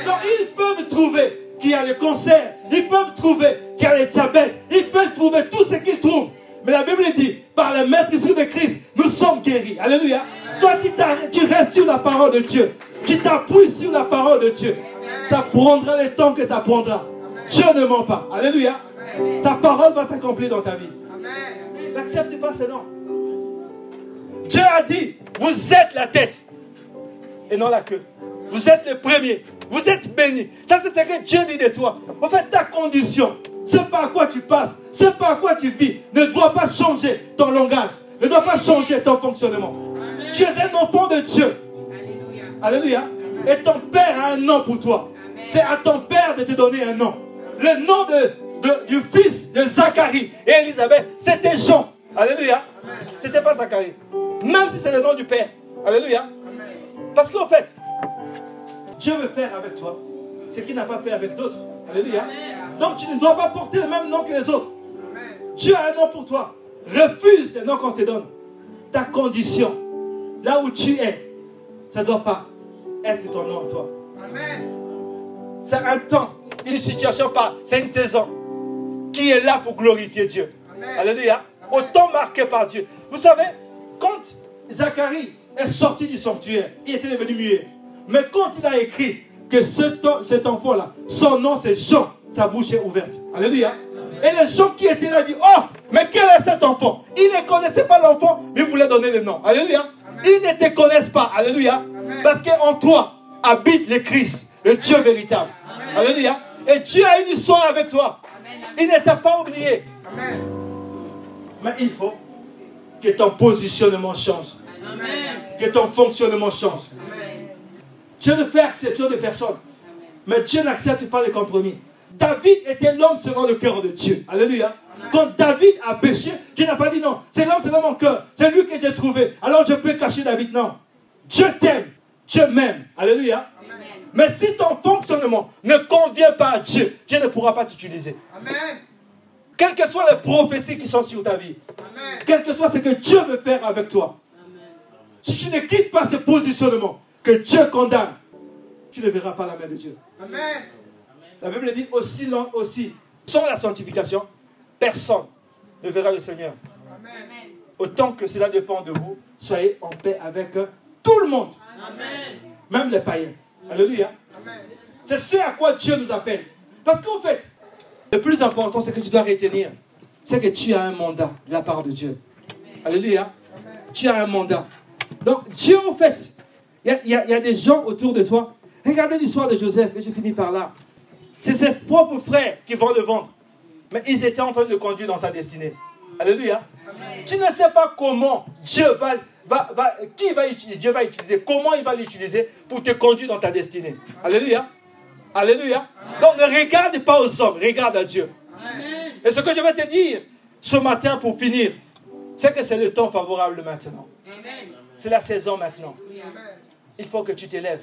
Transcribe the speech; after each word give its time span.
Donc, 0.07 0.17
ils 0.41 0.47
peuvent 0.57 0.89
trouver 0.89 1.51
qu'il 1.61 1.71
y 1.71 1.75
a 1.75 1.85
le 1.85 1.95
cancer, 1.95 2.55
ils 2.73 2.89
peuvent 2.89 3.15
trouver 3.15 3.49
qu'il 3.77 3.87
y 3.87 3.91
a 3.91 3.99
le 3.99 4.07
diabète, 4.07 4.55
ils 4.71 4.87
peuvent 4.87 5.13
trouver 5.15 5.45
tout 5.51 5.65
ce 5.65 5.77
qu'ils 5.77 6.01
trouvent. 6.01 6.31
Mais 6.65 6.73
la 6.73 6.83
Bible 6.83 7.05
dit, 7.15 7.43
par 7.55 7.75
les 7.75 7.87
maîtresses 7.87 8.35
de 8.35 8.45
Christ, 8.45 8.79
nous 8.97 9.11
sommes 9.11 9.43
guéris. 9.43 9.77
Alléluia. 9.79 10.23
Toi 10.61 10.75
qui 10.77 10.91
tu 11.31 11.47
restes 11.47 11.75
sur 11.75 11.85
la 11.85 11.99
parole 11.99 12.33
de 12.33 12.39
Dieu, 12.39 12.73
qui 13.07 13.19
t'appuies 13.19 13.69
sur 13.69 13.93
la 13.93 14.05
parole 14.05 14.41
de 14.41 14.49
Dieu, 14.51 14.77
ça 15.29 15.45
prendra 15.51 16.03
le 16.03 16.11
temps 16.11 16.35
que 16.35 16.47
ça 16.47 16.61
prendra. 16.61 17.05
Dieu 17.49 17.65
ne 17.75 17.85
ment 17.85 18.05
pas. 18.05 18.29
Alléluia. 18.33 18.77
Ta 19.43 19.55
parole 19.55 19.93
va 19.93 20.07
s'accomplir 20.07 20.49
dans 20.49 20.63
ta 20.63 20.77
vie. 20.77 20.89
N'accepte 21.95 22.39
pas 22.41 22.53
ce 22.53 22.65
nom. 22.65 22.83
Dieu 24.49 24.63
a 24.77 24.83
dit, 24.83 25.17
vous 25.41 25.73
êtes 25.73 25.95
la 25.95 26.07
tête 26.07 26.41
et 27.51 27.57
non 27.57 27.69
la 27.69 27.83
queue. 27.83 28.03
Vous 28.51 28.69
êtes 28.69 28.89
le 28.89 28.99
premier. 28.99 29.45
Vous 29.71 29.89
êtes 29.89 30.15
béni. 30.15 30.51
Ça, 30.67 30.79
c'est 30.83 30.91
ce 30.91 30.95
que 30.95 31.23
Dieu 31.25 31.41
dit 31.49 31.59
de 31.59 31.69
toi. 31.69 31.99
En 32.21 32.29
fait, 32.29 32.51
ta 32.51 32.65
condition, 32.65 33.37
c'est 33.65 33.89
par 33.89 34.13
quoi 34.13 34.27
tu 34.27 34.41
passes, 34.41 34.77
c'est 34.93 35.17
par 35.17 35.41
quoi 35.41 35.55
tu 35.55 35.71
vis, 35.71 36.01
ne 36.13 36.27
doit 36.27 36.53
pas 36.53 36.69
changer 36.69 37.21
ton 37.37 37.51
langage, 37.51 37.91
ne 38.21 38.29
doit 38.29 38.43
pas 38.43 38.57
changer 38.57 39.01
ton 39.01 39.17
fonctionnement. 39.19 39.75
Tu 40.33 40.43
es 40.43 40.47
un 40.47 40.75
enfant 40.75 41.09
de 41.09 41.21
Dieu. 41.21 41.57
Alléluia. 42.63 43.03
Et 43.47 43.63
ton 43.63 43.81
Père 43.91 44.21
a 44.23 44.33
un 44.33 44.37
nom 44.37 44.63
pour 44.63 44.79
toi. 44.79 45.11
C'est 45.47 45.61
à 45.61 45.79
ton 45.83 46.01
Père 46.01 46.35
de 46.39 46.45
te 46.45 46.53
donner 46.53 46.83
un 46.85 46.95
nom. 46.95 47.15
Le 47.59 47.85
nom 47.85 48.05
de, 48.05 48.87
du 48.87 49.01
fils 49.01 49.53
de 49.53 49.63
Zacharie 49.63 50.31
et 50.47 50.51
Elisabeth, 50.63 51.07
c'était 51.19 51.57
Jean. 51.57 51.93
Alléluia. 52.17 52.63
C'était 53.19 53.43
pas 53.43 53.55
Zacharie. 53.55 53.95
Même 54.45 54.69
si 54.69 54.79
c'est 54.79 54.93
le 54.93 55.01
nom 55.01 55.15
du 55.15 55.25
Père. 55.25 55.49
Alléluia. 55.85 56.29
Parce 57.15 57.31
qu'en 57.31 57.49
fait, 57.49 57.75
Dieu 58.99 59.15
veut 59.15 59.29
faire 59.29 59.55
avec 59.57 59.75
toi 59.75 59.99
ce 60.51 60.61
qu'il 60.61 60.77
n'a 60.77 60.85
pas 60.85 60.99
fait 60.99 61.13
avec 61.13 61.35
d'autres. 61.35 61.59
Alléluia. 61.91 62.25
Donc 62.79 62.97
tu 62.97 63.09
ne 63.09 63.19
dois 63.19 63.37
pas 63.37 63.49
porter 63.49 63.79
le 63.79 63.89
même 63.89 64.09
nom 64.09 64.23
que 64.23 64.33
les 64.33 64.49
autres. 64.49 64.71
Dieu 65.57 65.75
a 65.75 65.93
un 65.93 65.95
nom 65.95 66.09
pour 66.13 66.25
toi. 66.25 66.55
Refuse 66.87 67.55
le 67.55 67.65
nom 67.65 67.77
qu'on 67.77 67.93
te 67.93 68.03
donne. 68.03 68.27
Ta 68.91 69.05
condition, 69.05 69.73
là 70.45 70.61
où 70.63 70.71
tu 70.71 70.93
es, 70.93 71.31
ça 71.89 72.01
ne 72.01 72.07
doit 72.07 72.23
pas 72.23 72.47
être 73.05 73.31
ton 73.31 73.45
nom 73.45 73.67
à 73.67 73.71
toi. 73.71 73.89
C'est 75.65 75.77
un 75.77 75.99
temps, 75.99 76.31
une 76.67 76.79
situation 76.79 77.29
pas, 77.31 77.55
c'est 77.65 77.81
une 77.81 77.93
saison 77.93 78.29
qui 79.13 79.31
est 79.31 79.41
là 79.41 79.61
pour 79.63 79.77
glorifier 79.77 80.27
Dieu. 80.27 80.53
Alléluia. 80.99 81.43
Autant 81.71 82.11
marqué 82.11 82.45
par 82.45 82.67
Dieu. 82.67 82.87
Vous 83.11 83.17
savez, 83.17 83.45
quand 83.99 84.21
Zacharie 84.71 85.33
est 85.57 85.67
sorti 85.67 86.07
du 86.07 86.17
sanctuaire, 86.17 86.69
il 86.87 86.97
était 86.97 87.09
devenu 87.09 87.35
muet. 87.35 87.67
Mais 88.09 88.21
quand 88.33 88.51
il 88.59 88.67
a 88.67 88.79
écrit 88.79 89.23
que 89.49 89.63
cet 89.63 90.47
enfant-là, 90.47 90.93
son 91.09 91.39
nom 91.39 91.59
c'est 91.63 91.77
Jean, 91.77 92.11
sa 92.33 92.49
bouche 92.49 92.73
est 92.73 92.83
ouverte. 92.83 93.13
Alléluia. 93.35 93.73
Et 94.23 94.43
les 94.43 94.51
gens 94.51 94.71
qui 94.77 94.87
étaient 94.87 95.11
là 95.11 95.23
disent, 95.23 95.37
oh, 95.41 95.63
mais 95.91 96.09
quel 96.11 96.25
est 96.25 96.45
cet 96.45 96.63
enfant? 96.63 97.05
Ils 97.17 97.31
ne 97.35 97.49
connaissaient 97.49 97.87
pas 97.87 97.99
l'enfant, 97.99 98.43
mais 98.55 98.63
ils 98.63 98.67
voulaient 98.67 98.89
donner 98.89 99.11
le 99.11 99.21
nom. 99.21 99.43
Alléluia. 99.45 99.87
Ils 100.25 100.41
ne 100.43 100.53
te 100.59 100.75
connaissent 100.75 101.09
pas. 101.09 101.33
Alléluia. 101.37 101.83
Parce 102.23 102.43
qu'en 102.43 102.75
toi 102.75 103.15
habite 103.43 103.89
le 103.89 103.99
Christ, 104.01 104.47
le 104.65 104.77
Dieu 104.77 104.97
véritable. 104.99 105.51
Alléluia. 105.97 106.39
Et 106.67 106.79
Dieu 106.81 107.05
a 107.05 107.21
une 107.21 107.29
histoire 107.29 107.67
avec 107.69 107.89
toi. 107.89 108.21
Il 108.79 108.87
ne 108.87 108.99
t'a 109.03 109.17
pas 109.17 109.41
oublié. 109.41 109.85
Mais 111.63 111.75
il 111.81 111.91
faut 111.91 112.15
que 113.03 113.09
ton 113.11 113.31
positionnement 113.31 114.15
change. 114.15 114.55
Que 115.59 115.69
ton 115.71 115.89
fonctionnement 115.89 116.51
change. 116.51 116.83
Dieu 118.21 118.35
ne 118.37 118.45
fait 118.45 118.61
acception 118.61 119.09
de 119.09 119.17
personne. 119.17 119.57
Mais 120.27 120.41
Dieu 120.43 120.63
n'accepte 120.63 121.09
pas 121.11 121.23
les 121.23 121.31
compromis. 121.31 121.75
David 122.13 122.59
était 122.67 122.95
l'homme 122.95 123.19
selon 123.23 123.47
le 123.47 123.55
cœur 123.55 123.83
de 123.83 123.89
Dieu. 123.89 124.25
Alléluia. 124.29 124.75
Quand 125.11 125.37
David 125.37 125.75
a 125.87 125.95
péché, 125.95 126.33
Dieu 126.55 126.67
n'a 126.67 126.77
pas 126.77 126.89
dit 126.89 127.01
non, 127.01 127.19
c'est 127.33 127.45
l'homme 127.45 127.63
selon 127.63 127.83
mon 127.83 127.95
cœur. 127.95 128.27
C'est 128.37 128.51
lui 128.51 128.67
que 128.67 128.79
j'ai 128.81 128.95
trouvé. 128.95 129.35
Alors 129.43 129.65
je 129.67 129.75
peux 129.75 129.95
cacher 129.95 130.23
David. 130.23 130.53
Non. 130.53 130.75
Dieu 131.29 131.47
t'aime. 131.59 131.87
Dieu 132.27 132.47
m'aime. 132.49 132.87
Alléluia. 132.97 133.49
Mais 134.15 134.29
si 134.33 134.57
ton 134.57 134.77
fonctionnement 134.77 135.51
ne 135.65 135.77
convient 135.79 136.33
pas 136.33 136.51
à 136.51 136.59
Dieu, 136.61 136.99
Dieu 137.07 137.19
ne 137.21 137.29
pourra 137.29 137.55
pas 137.55 137.65
t'utiliser. 137.65 138.17
Amen. 138.37 138.79
Quelles 139.57 139.75
que 139.75 139.89
soient 139.89 140.07
les 140.11 140.19
prophéties 140.19 140.79
qui 140.79 140.89
sont 140.89 141.03
sur 141.03 141.23
ta 141.23 141.37
vie. 141.37 141.57
Quel 142.27 142.43
que 142.43 142.53
soit 142.53 142.71
ce 142.71 142.79
que 142.79 142.91
Dieu 142.95 143.21
veut 143.23 143.39
faire 143.39 143.65
avec 143.67 143.89
toi. 143.89 144.19
Si 145.23 145.37
tu 145.37 145.51
ne 145.51 145.61
quittes 145.61 145.91
pas 145.91 146.07
ce 146.09 146.17
positionnement 146.17 147.01
que 147.23 147.31
Dieu 147.33 147.65
condamne, 147.67 148.15
tu 148.91 149.01
ne 149.01 149.09
verras 149.09 149.33
pas 149.33 149.47
la 149.47 149.57
main 149.57 149.67
de 149.69 149.77
Dieu. 149.77 149.97
Amen. 150.21 150.63
La 151.41 151.51
Bible 151.51 151.73
dit 151.75 151.87
aussi, 151.93 152.27
long- 152.27 152.51
aussi 152.55 152.93
sans 153.27 153.47
la 153.47 153.57
sanctification, 153.57 154.27
personne 154.79 155.25
ne 155.83 155.91
verra 155.91 156.11
le 156.13 156.21
Seigneur. 156.21 156.55
Amen. 156.99 157.13
Autant 157.79 158.13
que 158.13 158.27
cela 158.27 158.49
dépend 158.49 158.83
de 158.83 158.93
vous, 158.93 159.17
soyez 159.39 159.79
en 159.81 159.89
paix 159.91 160.19
avec 160.23 160.51
tout 161.03 161.19
le 161.21 161.29
monde, 161.29 161.51
même 162.71 162.91
les 162.91 163.01
païens. 163.01 163.33
Alléluia. 163.71 164.11
Amen. 164.37 164.61
C'est 165.05 165.19
ce 165.19 165.37
à 165.37 165.51
quoi 165.51 165.75
Dieu 165.75 165.97
nous 165.97 166.11
appelle. 166.13 166.45
Parce 166.85 167.01
qu'en 167.01 167.21
fait, 167.21 167.47
le 168.13 168.21
plus 168.21 168.41
important, 168.43 168.81
c'est 168.81 168.93
que 168.93 169.01
tu 169.01 169.11
dois 169.11 169.23
retenir, 169.23 169.71
c'est 170.25 170.41
que 170.41 170.49
tu 170.49 170.75
as 170.75 170.83
un 170.83 170.93
mandat 170.93 171.31
de 171.47 171.53
la 171.53 171.63
part 171.63 171.83
de 171.83 171.91
Dieu. 171.91 172.19
Alléluia. 172.85 173.33
Tu 173.93 174.09
as 174.09 174.23
un 174.23 174.27
mandat. 174.27 174.67
Donc 175.25 175.49
Dieu, 175.51 175.79
en 175.89 175.95
fait, 175.95 176.33
y 176.85 176.91
y, 176.91 176.99
il 177.05 177.31
y 177.31 177.35
a 177.35 177.41
des 177.41 177.55
gens 177.55 177.85
autour 177.85 178.13
de 178.13 178.23
toi. 178.23 178.55
Regardez 178.85 179.19
l'histoire 179.19 179.49
de 179.49 179.57
Joseph, 179.57 179.95
et 179.97 180.03
je 180.03 180.11
finis 180.11 180.33
par 180.33 180.51
là. 180.51 180.73
C'est 181.39 181.55
ses 181.55 181.73
propres 181.75 182.19
frères 182.21 182.59
qui 182.65 182.75
vont 182.75 182.93
le 182.93 183.03
vendre. 183.03 183.33
Mais 183.93 184.03
ils 184.07 184.25
étaient 184.25 184.41
en 184.41 184.53
train 184.53 184.65
de 184.65 184.71
le 184.71 184.79
conduire 184.79 185.09
dans 185.09 185.19
sa 185.19 185.31
destinée. 185.31 185.75
Alléluia. 186.19 186.63
Tu 187.27 187.37
ne 187.37 187.45
sais 187.45 187.71
pas 187.75 187.95
comment 187.97 188.47
Dieu 188.65 188.87
va, 188.99 189.13
va, 189.47 189.71
va- 189.75 189.95
qui 190.17 190.33
va 190.33 190.49
utiliser, 190.49 190.79
Dieu 190.79 190.93
va 190.93 191.05
utiliser, 191.05 191.41
comment 191.41 191.75
il 191.75 191.83
va 191.85 191.95
l'utiliser 191.95 192.49
pour 192.69 192.83
te 192.83 192.91
conduire 192.93 193.29
dans 193.29 193.39
ta 193.41 193.51
destinée? 193.51 193.95
Alléluia. 194.23 194.67
Alléluia. 195.35 195.87
Donc 196.21 196.37
ne 196.39 196.45
regarde 196.61 196.99
pas 197.01 197.21
aux 197.21 197.41
hommes, 197.41 197.59
regarde 197.61 197.97
à 197.97 198.05
Dieu. 198.05 198.29
Et 199.25 199.31
ce 199.31 199.41
que 199.41 199.55
je 199.55 199.61
vais 199.63 199.73
te 199.73 199.87
dire 199.89 200.21
ce 200.61 200.77
matin 200.77 201.17
pour 201.17 201.39
finir, 201.39 201.73
c'est 202.37 202.55
que 202.55 202.63
c'est 202.63 202.77
le 202.77 202.93
temps 202.93 203.11
favorable 203.11 203.63
maintenant. 203.65 204.07
C'est 204.99 205.11
la 205.11 205.21
saison 205.21 205.57
maintenant. 205.57 205.97
Il 206.99 207.05
faut 207.07 207.23
que 207.23 207.33
tu 207.33 207.49
t'élèves. 207.49 207.83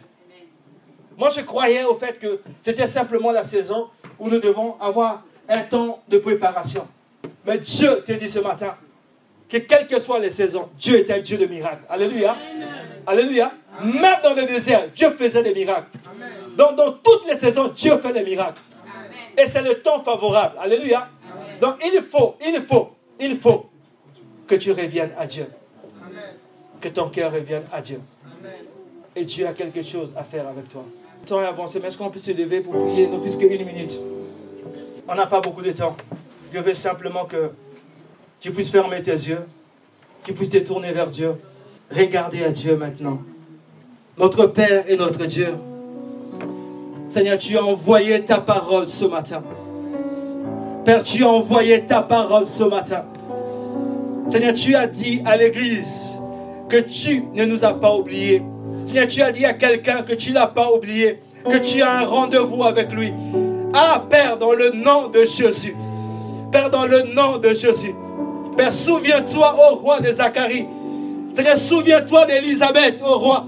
Moi, 1.18 1.30
je 1.36 1.42
croyais 1.42 1.84
au 1.84 1.96
fait 1.96 2.18
que 2.18 2.40
c'était 2.62 2.88
simplement 2.88 3.32
la 3.32 3.44
saison 3.44 3.90
où 4.20 4.30
nous 4.30 4.40
devons 4.40 4.78
avoir 4.80 5.24
un 5.50 5.60
temps 5.64 6.02
de 6.08 6.18
préparation. 6.20 6.88
Mais 7.46 7.58
Dieu 7.58 8.02
te 8.06 8.14
dit 8.14 8.30
ce 8.30 8.40
matin 8.40 8.78
que 9.50 9.58
quelles 9.58 9.88
que 9.88 10.00
soient 10.00 10.20
les 10.20 10.30
saisons, 10.30 10.70
Dieu 10.78 10.98
est 10.98 11.12
un 11.12 11.20
Dieu 11.20 11.38
de 11.38 11.48
miracles. 11.48 11.84
Alléluia. 11.90 12.38
Alléluia. 13.06 13.52
Même 13.84 14.20
dans 14.24 14.36
le 14.36 14.46
désert, 14.46 14.88
Dieu 14.96 15.10
faisait 15.18 15.42
des 15.42 15.54
miracles. 15.54 15.90
Donc, 16.56 16.76
dans 16.76 16.92
toutes 16.92 17.28
les 17.28 17.38
saisons, 17.38 17.70
Dieu 17.70 17.98
fait 17.98 18.14
des 18.14 18.24
miracles. 18.24 18.62
Et 19.38 19.48
c'est 19.48 19.64
le 19.64 19.76
temps 19.76 20.04
favorable. 20.04 20.56
Alléluia. 20.60 21.08
Donc, 21.62 21.76
il 21.84 22.02
faut, 22.02 22.36
il 22.46 22.62
faut, 22.62 22.92
il 23.20 23.40
faut 23.40 23.70
que 24.46 24.56
tu 24.56 24.72
reviennes 24.72 25.12
à 25.18 25.26
Dieu. 25.26 25.48
Que 26.80 26.90
ton 26.90 27.10
cœur 27.10 27.34
revienne 27.34 27.64
à 27.72 27.82
Dieu. 27.82 28.00
Et 29.16 29.26
Dieu 29.26 29.48
a 29.48 29.54
quelque 29.54 29.82
chose 29.84 30.14
à 30.16 30.24
faire 30.24 30.48
avec 30.48 30.70
toi. 30.70 30.86
Le 31.22 31.28
temps 31.28 31.42
est 31.42 31.46
avancé, 31.46 31.80
mais 31.80 31.88
est-ce 31.88 31.98
qu'on 31.98 32.10
peut 32.10 32.20
se 32.20 32.32
lever 32.32 32.62
pour 32.62 32.74
prier, 32.86 33.08
ne 33.08 33.20
fût-ce 33.20 33.38
qu'une 33.38 33.66
minute 33.66 34.00
On 35.08 35.16
n'a 35.16 35.26
pas 35.26 35.42
beaucoup 35.42 35.62
de 35.62 35.72
temps. 35.72 35.98
Je 36.54 36.60
veux 36.60 36.74
simplement 36.74 37.26
que 37.26 37.52
tu 38.40 38.52
puisses 38.52 38.72
fermer 38.72 39.02
tes 39.02 39.12
yeux, 39.12 39.46
tu 40.24 40.34
puisses 40.34 40.50
te 40.50 40.58
tourner 40.58 40.92
vers 40.92 41.08
Dieu. 41.08 41.34
Regarder 41.92 42.44
à 42.44 42.52
Dieu 42.52 42.78
maintenant. 42.78 43.20
Notre 44.18 44.46
Père 44.46 44.84
et 44.88 44.96
notre 44.96 45.26
Dieu. 45.26 45.48
Seigneur, 47.10 47.40
tu 47.40 47.58
as 47.58 47.66
envoyé 47.66 48.22
ta 48.22 48.40
parole 48.40 48.88
ce 48.88 49.06
matin. 49.06 49.42
Père, 50.86 51.04
tu 51.04 51.24
as 51.24 51.30
envoyé 51.30 51.86
ta 51.86 52.02
parole 52.04 52.48
ce 52.48 52.64
matin. 52.64 53.06
Seigneur, 54.30 54.54
tu 54.54 54.76
as 54.76 54.86
dit 54.86 55.22
à 55.26 55.36
l'Église 55.36 56.20
que 56.70 56.78
tu 56.78 57.24
ne 57.34 57.46
nous 57.46 57.66
as 57.66 57.74
pas 57.74 57.96
oubliés. 57.96 58.44
Seigneur, 58.86 59.08
tu 59.08 59.22
as 59.22 59.32
dit 59.32 59.46
à 59.46 59.54
quelqu'un 59.54 60.04
que 60.04 60.14
tu 60.14 60.30
ne 60.30 60.36
l'as 60.36 60.48
pas 60.48 60.72
oublié, 60.72 61.20
que 61.44 61.58
tu 61.58 61.82
as 61.82 62.00
un 62.00 62.06
rendez-vous 62.06 62.64
avec 62.64 62.92
lui. 62.92 63.12
Ah, 63.74 64.04
Père, 64.08 64.38
dans 64.38 64.54
le 64.54 64.72
nom 64.72 65.08
de 65.08 65.26
Jésus. 65.26 65.76
Père, 66.52 66.70
dans 66.70 66.86
le 66.86 67.14
nom 67.14 67.38
de 67.38 67.50
Jésus. 67.50 67.96
Père, 68.60 68.74
souviens-toi, 68.74 69.56
ô 69.58 69.76
roi 69.76 70.02
de 70.02 70.12
Zacharie. 70.12 70.66
Souviens-toi 71.56 72.26
d'Élisabeth, 72.26 73.02
ô 73.02 73.18
roi. 73.18 73.46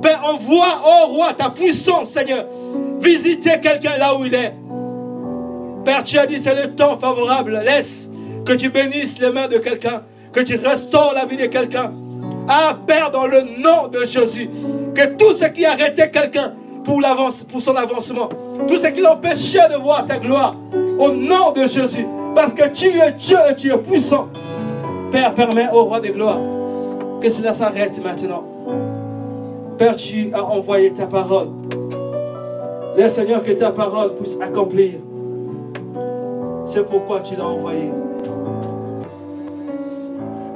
Père, 0.00 0.22
envoie, 0.24 0.80
ô 0.82 1.08
roi, 1.08 1.34
ta 1.36 1.50
puissance, 1.50 2.08
Seigneur. 2.08 2.46
Visiter 3.02 3.60
quelqu'un 3.60 3.98
là 3.98 4.16
où 4.16 4.24
il 4.24 4.34
est. 4.34 4.54
Père, 5.84 6.02
tu 6.04 6.16
as 6.16 6.26
dit 6.26 6.40
c'est 6.40 6.54
le 6.54 6.74
temps 6.74 6.96
favorable. 6.98 7.60
Laisse 7.62 8.08
que 8.46 8.54
tu 8.54 8.70
bénisses 8.70 9.18
les 9.18 9.30
mains 9.30 9.46
de 9.46 9.58
quelqu'un, 9.58 10.04
que 10.32 10.40
tu 10.40 10.56
restaures 10.56 11.12
la 11.14 11.26
vie 11.26 11.36
de 11.36 11.44
quelqu'un. 11.44 11.92
Ah, 12.48 12.78
Père, 12.86 13.10
dans 13.10 13.26
le 13.26 13.42
nom 13.58 13.88
de 13.88 14.06
Jésus, 14.06 14.48
que 14.94 15.16
tout 15.18 15.36
ce 15.38 15.48
qui 15.48 15.66
arrêtait 15.66 16.10
quelqu'un 16.10 16.54
pour, 16.86 17.02
pour 17.52 17.60
son 17.60 17.76
avancement, 17.76 18.30
tout 18.66 18.78
ce 18.78 18.86
qui 18.86 19.02
l'empêchait 19.02 19.68
de 19.68 19.76
voir 19.76 20.06
ta 20.06 20.16
gloire, 20.16 20.56
au 20.98 21.10
nom 21.10 21.52
de 21.54 21.66
Jésus, 21.66 22.06
parce 22.34 22.54
que 22.54 22.68
tu 22.68 22.86
es 22.86 23.12
Dieu 23.12 23.36
et 23.50 23.54
tu 23.54 23.70
es 23.72 23.78
puissant. 23.78 24.28
Père, 25.12 25.34
permets 25.34 25.68
au 25.72 25.84
roi 25.84 26.00
des 26.00 26.10
gloires 26.10 26.40
que 27.20 27.28
cela 27.28 27.52
s'arrête 27.54 28.02
maintenant. 28.02 28.44
Père, 29.78 29.96
tu 29.96 30.30
as 30.32 30.44
envoyé 30.44 30.92
ta 30.92 31.06
parole. 31.06 31.48
Laisse, 32.96 33.14
Seigneur, 33.14 33.42
que 33.42 33.52
ta 33.52 33.70
parole 33.70 34.14
puisse 34.16 34.38
accomplir. 34.40 34.92
C'est 36.66 36.86
pourquoi 36.86 37.20
tu 37.20 37.36
l'as 37.36 37.46
envoyé. 37.46 37.90